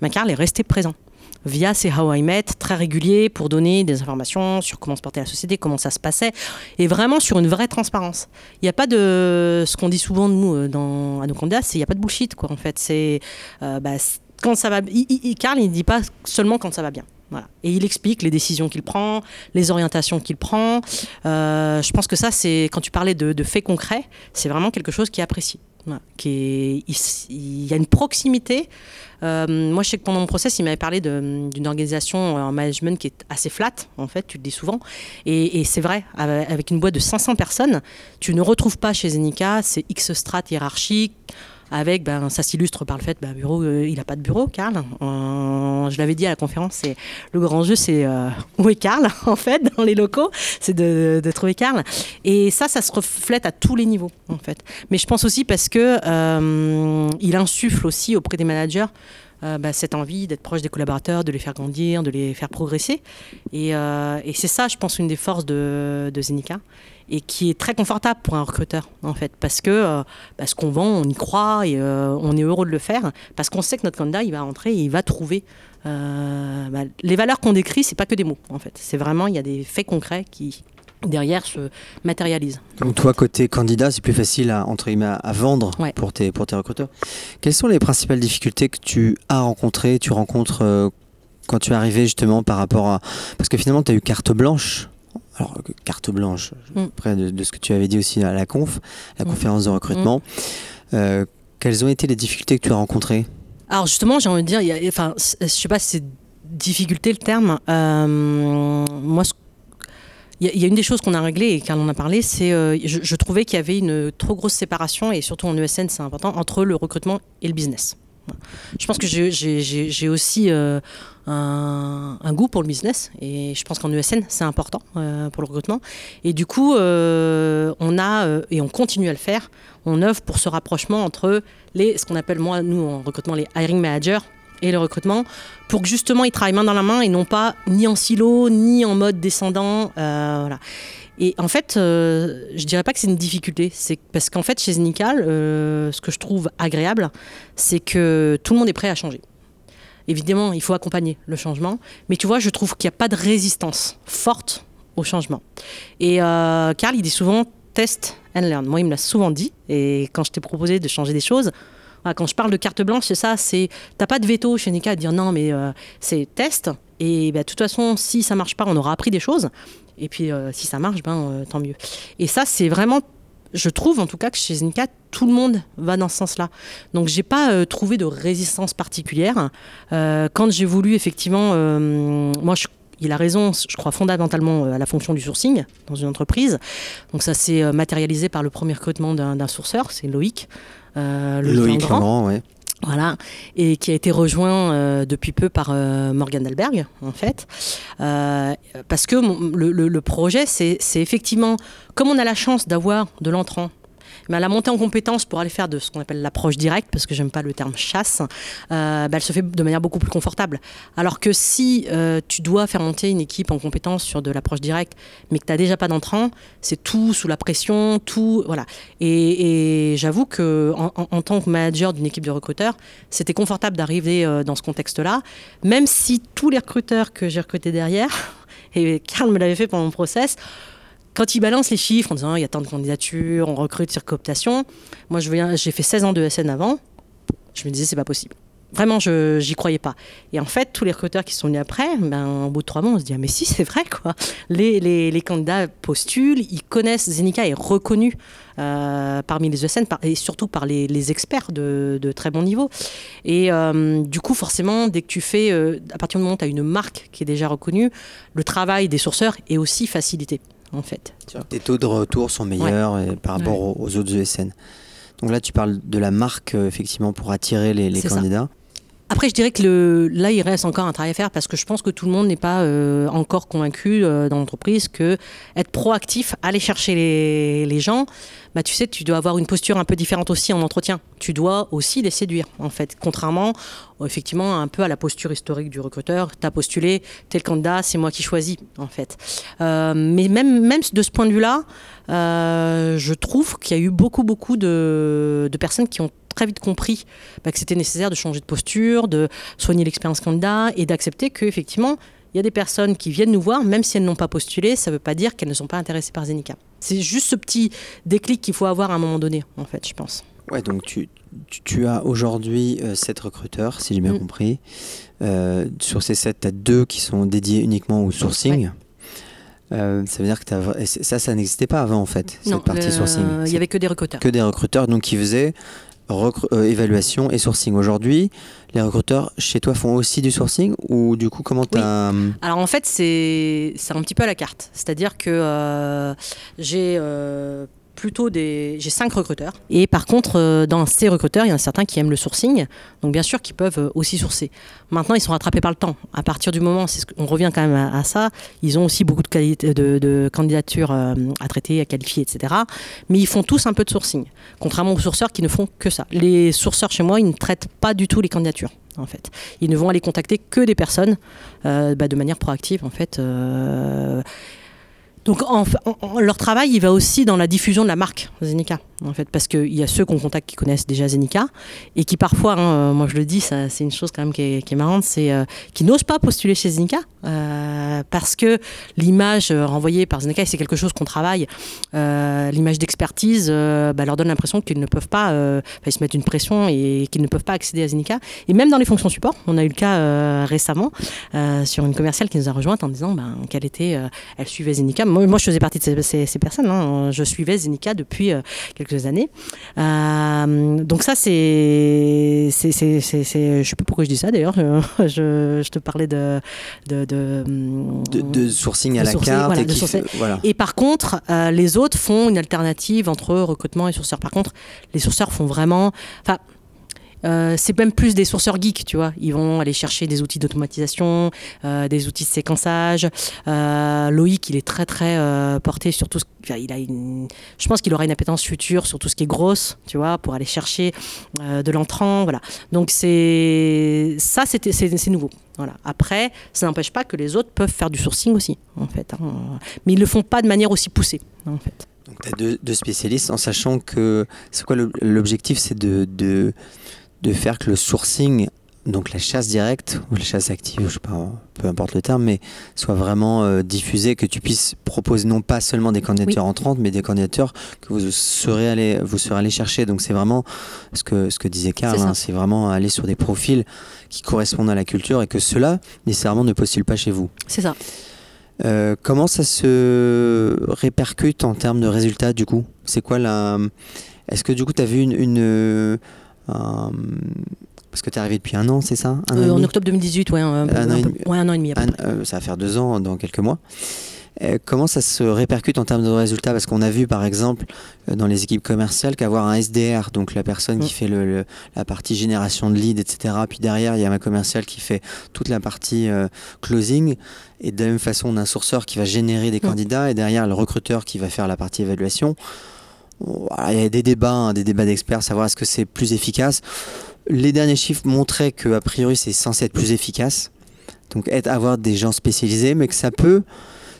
[0.00, 0.94] Macarl est resté présent
[1.44, 5.20] via ces How I Met très réguliers pour donner des informations sur comment se portait
[5.20, 6.32] la société, comment ça se passait,
[6.78, 8.28] et vraiment sur une vraie transparence.
[8.60, 11.34] Il n'y a pas de ce qu'on dit souvent de nous euh, dans, à nos
[11.34, 12.78] candidats, c'est il n'y a pas de bullshit quoi en fait.
[12.78, 13.20] C'est
[13.62, 13.92] euh, bah,
[14.42, 14.80] quand ça va.
[14.88, 17.04] Il, il, ne dit pas seulement quand ça va bien.
[17.62, 19.22] Et il explique les décisions qu'il prend,
[19.54, 20.80] les orientations qu'il prend.
[21.24, 24.70] Euh, je pense que ça, c'est quand tu parlais de, de faits concrets, c'est vraiment
[24.70, 25.60] quelque chose qui est apprécié.
[25.86, 28.68] Il, y a une proximité.
[29.22, 32.98] Euh, moi, je sais que pendant mon process, il m'avait parlé d'une organisation en management
[32.98, 34.80] qui est assez flat, en fait, tu le dis souvent.
[35.26, 37.82] Et, et c'est vrai, avec une boîte de 500 personnes,
[38.20, 41.16] tu ne retrouves pas chez Zenica ces X strates hiérarchiques
[41.72, 44.84] avec, ben, ça s'illustre par le fait, ben, bureau, il n'a pas de bureau, Karl.
[45.00, 46.96] Je l'avais dit à la conférence, c'est
[47.32, 50.30] le grand jeu, c'est euh, où est Karl, en fait, dans les locaux,
[50.60, 51.82] c'est de, de, trouver Karl.
[52.24, 54.58] Et ça, ça se reflète à tous les niveaux, en fait.
[54.90, 58.86] Mais je pense aussi parce que euh, il insuffle aussi auprès des managers
[59.42, 62.48] euh, bah, cette envie d'être proche des collaborateurs, de les faire grandir, de les faire
[62.48, 63.02] progresser.
[63.52, 66.60] Et, et c'est ça, je pense, une des forces de, de Zenica
[67.08, 70.02] et qui est très confortable pour un recruteur en fait parce que euh,
[70.38, 73.12] bah, ce qu'on vend on y croit et euh, on est heureux de le faire
[73.36, 75.44] parce qu'on sait que notre candidat il va rentrer et il va trouver
[75.86, 79.26] euh, bah, les valeurs qu'on décrit c'est pas que des mots en fait c'est vraiment
[79.26, 80.64] il y a des faits concrets qui
[81.06, 81.68] derrière se
[82.04, 82.60] matérialisent.
[82.78, 85.92] Donc toi, côté candidat, c'est plus facile à, entre guillemets, à vendre ouais.
[85.92, 86.88] pour, tes, pour tes recruteurs.
[87.40, 90.90] Quelles sont les principales difficultés que tu as rencontrées, tu rencontres euh,
[91.48, 93.00] quand tu es arrivé justement par rapport à...
[93.36, 94.88] Parce que finalement, tu as eu carte blanche
[95.36, 95.54] alors
[95.84, 96.86] carte blanche, mm.
[96.96, 98.80] près de, de, ce que tu avais dit aussi à la conf,
[99.18, 99.28] la mm.
[99.28, 100.18] conférence de recrutement.
[100.18, 100.94] Mm.
[100.94, 101.24] Euh,
[101.58, 103.26] quelles ont été les difficultés que tu as rencontrées?
[103.68, 106.04] Alors justement, j'ai envie de dire, il y a, enfin, je sais pas si c'est
[106.44, 107.58] difficulté le terme.
[107.68, 109.22] Euh, moi,
[110.40, 112.52] il y, a une des choses qu'on a réglées et Carl en a parlé, c'est
[112.52, 115.88] euh, je, je, trouvais qu'il y avait une trop grosse séparation et surtout en ESN
[115.88, 117.96] c'est important entre le recrutement et le business.
[118.78, 120.80] Je pense que j'ai aussi euh,
[121.26, 123.10] un, goût pour le business.
[123.20, 125.80] Et je pense qu'en ESN c'est important euh, pour le recrutement.
[126.24, 129.50] Et du coup euh, on a et on continue à le faire
[129.84, 131.42] on œuvre pour ce rapprochement entre
[131.74, 134.18] les ce qu'on appelle moi nous en recrutement les hiring managers
[134.62, 135.24] et le recrutement
[135.68, 138.48] pour que justement ils travaillent main dans la main et non pas ni en silo
[138.48, 140.58] ni en mode descendant euh, voilà.
[141.18, 144.60] Et en fait euh, je dirais pas que c'est une difficulté c'est parce qu'en fait
[144.60, 147.10] chez Zenical euh, ce que je trouve agréable
[147.56, 149.20] c'est que tout le monde est prêt à changer
[150.08, 151.78] évidemment il faut accompagner le changement
[152.08, 154.64] mais tu vois je trouve qu'il n'y a pas de résistance forte
[154.96, 155.42] au changement
[156.00, 157.44] et euh, Carl il dit souvent
[157.74, 160.88] test and learn moi il me l'a souvent dit et quand je t'ai proposé de
[160.88, 161.50] changer des choses
[162.02, 164.70] voilà, quand je parle de carte blanche, c'est ça, c'est t'as pas de veto chez
[164.70, 166.70] Nika à dire non, mais euh, c'est test.
[167.00, 169.50] Et bah, de toute façon, si ça marche pas, on aura appris des choses.
[169.98, 171.74] Et puis euh, si ça marche, ben euh, tant mieux.
[172.18, 173.00] Et ça, c'est vraiment,
[173.52, 176.48] je trouve en tout cas que chez Nika, tout le monde va dans ce sens-là.
[176.94, 179.50] Donc j'ai pas euh, trouvé de résistance particulière.
[179.90, 181.54] quand j'ai voulu effectivement,
[182.42, 182.66] moi je
[183.04, 186.60] il a raison, je crois fondamentalement à la fonction du sourcing dans une entreprise.
[187.10, 190.48] Donc ça s'est matérialisé par le premier recrutement d'un sourceur, c'est Loïc.
[190.96, 192.42] Euh, Loïc Langrand, ouais.
[192.84, 193.16] Voilà,
[193.54, 197.46] et qui a été rejoint euh, depuis peu par euh, Morgan Dalberg, en fait.
[198.00, 198.54] Euh,
[198.88, 199.16] parce que
[199.56, 201.56] le, le, le projet, c'est effectivement,
[201.94, 203.70] comme on a la chance d'avoir de l'entrant
[204.28, 207.14] la montée en compétence pour aller faire de ce qu'on appelle l'approche directe, parce que
[207.14, 208.22] j'aime pas le terme chasse,
[208.70, 210.60] euh, bah, elle se fait de manière beaucoup plus confortable.
[210.96, 214.60] Alors que si euh, tu dois faire monter une équipe en compétence sur de l'approche
[214.60, 214.94] directe,
[215.30, 218.44] mais que tu n'as déjà pas d'entrant, c'est tout sous la pression, tout.
[218.46, 218.66] Voilà.
[219.00, 222.76] Et, j'avoue que en, tant que manager d'une équipe de recruteurs,
[223.10, 225.22] c'était confortable d'arriver euh, dans ce contexte-là,
[225.62, 228.34] même si tous les recruteurs que j'ai recrutés derrière,
[228.74, 230.36] et Karl me l'avait fait pendant mon process,
[231.14, 233.90] quand ils balancent les chiffres en disant il y a tant de candidatures, on recrute
[233.90, 234.64] sur cooptation,
[235.10, 236.78] moi j'ai fait 16 ans de SN avant,
[237.54, 238.34] je me disais c'est pas possible.
[238.74, 239.94] Vraiment, je j'y croyais pas.
[240.32, 242.80] Et en fait, tous les recruteurs qui sont venus après, ben, au bout de trois
[242.80, 244.14] mois, on se dit ah mais si c'est vrai quoi.
[244.48, 248.16] Les, candidats postulent, ils connaissent Zenica est reconnu
[248.58, 252.70] euh, parmi les ESN et surtout par les, experts de, de, très bon niveau.
[253.26, 256.38] Et euh, du coup, forcément, dès que tu fais, euh, à partir du moment où
[256.38, 257.90] tu as une marque qui est déjà reconnue,
[258.32, 260.40] le travail des sourceurs est aussi facilité
[260.72, 261.14] en fait.
[261.48, 263.16] Tes taux de retour sont meilleurs ouais.
[263.16, 263.74] par rapport ouais.
[263.78, 264.52] aux, autres ESN.
[265.20, 268.48] Donc là, tu parles de la marque, euh, effectivement, pour attirer les, les candidats.
[268.50, 268.61] Ça.
[269.12, 271.66] Après, je dirais que là, il reste encore un travail à faire parce que je
[271.66, 275.18] pense que tout le monde n'est pas euh, encore convaincu euh, dans l'entreprise que
[275.54, 278.06] être proactif, aller chercher les, gens,
[278.54, 280.98] bah, tu sais, tu dois avoir une posture un peu différente aussi en entretien.
[281.18, 282.96] Tu dois aussi les séduire, en fait.
[282.98, 283.52] Contrairement,
[284.02, 286.30] effectivement, un peu à la posture historique du recruteur.
[286.34, 289.18] Tu as postulé, tu es le candidat, c'est moi qui choisis, en fait.
[289.60, 291.64] Euh, mais même, même de ce point de vue-là,
[292.08, 297.04] je trouve qu'il y a eu beaucoup, beaucoup de personnes qui ont très vite compris
[297.44, 299.28] bah, que c'était nécessaire de changer de posture, de
[299.58, 301.96] soigner l'expérience candidat et d'accepter qu'effectivement,
[302.34, 304.74] il y a des personnes qui viennent nous voir, même si elles n'ont pas postulé,
[304.76, 306.54] ça ne veut pas dire qu'elles ne sont pas intéressées par Zenica.
[306.80, 307.70] C'est juste ce petit
[308.06, 310.24] déclic qu'il faut avoir à un moment donné, en fait, je pense.
[310.50, 311.08] Ouais, donc tu,
[311.48, 314.18] tu, tu as aujourd'hui 7 recruteurs, si j'ai bien Mm.
[314.18, 314.58] compris.
[315.20, 318.70] Euh, sur ces 7, tu as deux qui sont dédiés uniquement au sourcing.
[319.72, 322.86] Euh, ça veut dire que c'est- ça, ça n'existait pas avant en fait, cette partie
[322.86, 323.22] le- sourcing.
[323.40, 324.20] Il C'est y avait que des recruteurs.
[324.20, 325.54] que des recruteurs donc qui faisaient
[326.52, 327.74] euh, évaluation et sourcing.
[327.74, 328.30] Aujourd'hui,
[328.74, 332.58] les recruteurs chez toi font aussi du sourcing ou du coup comment tu as Alors
[332.58, 334.70] en fait, c'est c'est un petit peu à la carte.
[334.72, 336.14] C'est-à-dire que euh,
[336.58, 341.48] j'ai euh, plutôt des j'ai cinq recruteurs et par contre euh, dans ces recruteurs, il
[341.48, 342.66] y en a certains qui aiment le sourcing,
[343.02, 344.50] donc bien sûr qui peuvent euh, aussi sourcer.
[344.90, 345.96] Maintenant, ils sont rattrapés par le temps.
[346.12, 346.86] À partir du moment,
[347.16, 348.30] on revient quand même à, ça,
[348.62, 352.54] ils ont aussi beaucoup de, candidatures euh, à traiter, à qualifier, etc.
[353.08, 354.24] Mais ils font tous un peu de sourcing,
[354.60, 356.06] contrairement aux sourceurs qui ne font que ça.
[356.10, 358.70] Les sourceurs chez moi, ils ne traitent pas du tout les candidatures.
[358.98, 359.30] En fait,
[359.62, 361.16] ils ne vont aller contacter que des personnes
[361.64, 363.18] bah, de manière proactive en fait.
[365.24, 365.64] Donc en,
[366.20, 369.48] leur travail, il va aussi dans la diffusion de la marque Zenica en fait, parce
[369.48, 371.46] qu'il y a ceux qu'on contacte qui connaissent déjà Zenica
[371.96, 374.42] et qui parfois, hein, euh, moi je le dis, c'est une chose quand même qui
[374.42, 375.44] est, qui est marrante, c'est euh,
[375.74, 377.61] qui n'osent pas postuler chez Zenica euh,
[378.10, 378.58] parce que
[378.96, 381.46] l'image euh, renvoyée par Zenica, et c'est quelque chose qu'on travaille,
[381.94, 385.32] euh, l'image d'expertise euh, bah, leur donne l'impression qu'ils ne peuvent pas,
[385.86, 388.18] ils se mettent une pression et qu'ils ne peuvent pas accéder à Zenica.
[388.48, 390.92] Et même dans les fonctions support, on a eu le cas récemment
[391.64, 393.98] sur une commerciale qui nous a rejointe en disant ben, qu'elle était,
[394.38, 395.04] elle suivait Zenica.
[395.04, 396.66] Moi, je faisais partie de ces, personnes.
[396.66, 397.10] hein.
[397.10, 398.32] Je suivais Zenica depuis
[398.74, 399.28] quelques années.
[399.76, 404.54] Donc ça, c'est, c'est, c'est, c'est- je sais plus pourquoi je dis ça d'ailleurs.
[404.98, 406.40] Je, te parlais de,
[406.88, 407.04] de,
[408.10, 410.38] de, de sourcing à la sourcing, carte voilà, et fait- voilà.
[410.42, 414.18] et par contre, euh, les autres font une alternative entre recrutement et sourceurs.
[414.18, 414.52] Par contre,
[414.94, 415.92] les sourceurs font vraiment.
[416.26, 416.38] Enfin,
[417.24, 419.12] euh, c'est même plus des sourceurs geeks, tu vois.
[419.20, 421.30] Ils vont aller chercher des outils d'automatisation,
[421.64, 423.08] euh, des outils de séquençage.
[423.46, 425.18] Euh, Loïc, il est très très
[425.60, 428.98] porté sur tout ce enfin, il a je pense qu'il aura une appétence future sur
[428.98, 430.92] tout ce qui est grosse, tu vois, pour aller chercher
[431.38, 432.40] de l'entrant, voilà.
[432.72, 435.30] Donc c'est ça, c'est nouveau.
[435.58, 435.74] Voilà.
[435.84, 439.12] Après, ça n'empêche pas que les autres peuvent faire du sourcing aussi, en fait.
[439.14, 439.58] hein.
[439.86, 441.86] Mais ils le font pas de manière aussi poussée, en fait.
[442.06, 446.52] Donc tu as deux, spécialistes en sachant que c'est quoi l'objectif c'est de,
[447.22, 448.48] de faire que le sourcing,
[448.84, 452.24] donc la chasse directe ou la chasse active, je sais pas, peu importe le terme,
[452.24, 452.40] mais
[452.74, 456.90] soit vraiment euh, diffusé, que tu puisses proposer non pas seulement des candidatures entrantes, mais
[456.90, 459.86] des candidatures que vous serez allé, vous serez allé chercher.
[459.86, 460.42] Donc c'est vraiment
[460.94, 463.64] ce que, ce que disait Karl, C'est hein, c'est vraiment aller sur des profils
[464.08, 467.30] qui correspondent à la culture et que ceux-là nécessairement ne postulent pas chez vous.
[467.46, 467.76] C'est ça.
[468.64, 472.64] Euh, comment ça se répercute en termes de résultats du coup?
[472.84, 473.58] C'est quoi la.
[474.28, 475.12] Est-ce que du coup tu as vu une.
[475.12, 475.98] une, un-
[476.46, 479.18] Parce que tu es arrivé depuis un an, c'est ça?
[479.30, 481.18] Un an et Euh, en octobre 2018, ouais, un, Un an et peu- demi.
[481.26, 481.72] ouais, un an et demi.
[481.72, 482.06] à peu Un- près.
[482.06, 483.58] euh, Ça va faire deux ans dans quelques mois.
[484.42, 486.52] Euh, comment ça se répercute en termes de résultats?
[486.52, 487.66] Parce qu'on a vu par exemple
[488.10, 490.96] euh, dans les équipes commerciales qu'avoir un SDR, donc la personne qui Mm.
[490.96, 491.44] fait le, le-
[491.76, 493.34] la partie génération de leads, etc.
[493.46, 495.02] Puis derrière, il y a ma commerciale qui fait
[495.34, 496.28] toute la partie euh,
[496.62, 497.16] closing.
[497.60, 499.68] Et de la même façon, on a un sourceur qui va générer des Mm.
[499.68, 502.34] candidats et derrière, le recruteur qui va faire la partie évaluation.
[503.70, 506.60] Il y a des débats, hein, des débats d'experts, savoir est-ce que c'est plus efficace.
[507.28, 510.50] Les derniers chiffres montraient que a priori c'est censé être plus efficace.
[511.10, 513.42] Donc être, avoir des gens spécialisés, mais que ça peut,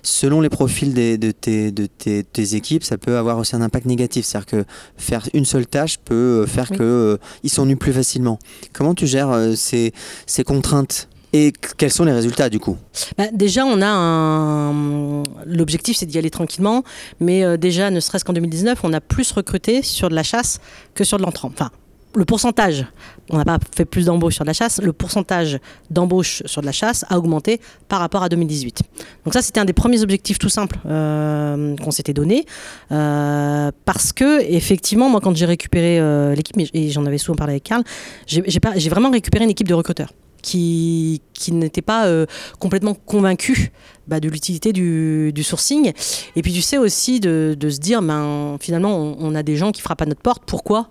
[0.02, 3.60] selon les profils des- de, tes, de tes, tes équipes, ça peut avoir aussi un
[3.62, 4.24] impact négatif.
[4.26, 4.64] C'est-à-dire que
[4.96, 6.78] faire une seule tâche peut euh, faire Oui.
[6.78, 7.16] que euh,
[7.48, 8.38] s'ennuient plus facilement.
[8.72, 9.92] Comment tu gères euh, ces,
[10.26, 11.08] ces contraintes?
[11.32, 12.76] Et qu- quels sont les résultats du coup?
[13.18, 15.22] Bah, déjà, on a un.
[15.46, 16.82] L'objectif, c'est d'y aller tranquillement.
[17.20, 20.60] Mais euh, déjà, ne serait-ce qu'en 2019, on a plus recruté sur de la chasse
[20.94, 21.50] que sur de l'entrant.
[21.52, 21.70] Enfin,
[22.14, 22.84] le pourcentage,
[23.30, 25.58] on n'a pas fait plus d'embauches sur de la chasse, le pourcentage
[25.88, 27.58] d'embauches sur de la chasse a augmenté
[27.88, 28.82] par rapport à 2018.
[29.24, 32.44] Donc ça, c'était un des premiers objectifs tout simples euh, qu'on s'était donné.
[32.90, 36.00] Euh, parce que, effectivement, moi, quand j'ai récupéré
[36.36, 37.82] l'équipe, et- j'en avais souvent parlé avec Karl,
[38.26, 40.10] j'ai vraiment récupéré une équipe de recruteurs
[40.42, 42.26] qui, qui n'étaient pas euh,
[42.58, 43.70] complètement convaincus
[44.06, 45.92] bah, de l'utilité du, sourcing.
[46.36, 49.72] Et puis tu sais aussi de, de se dire, ben, finalement, on, a des gens
[49.72, 50.90] qui frappent à notre porte, pourquoi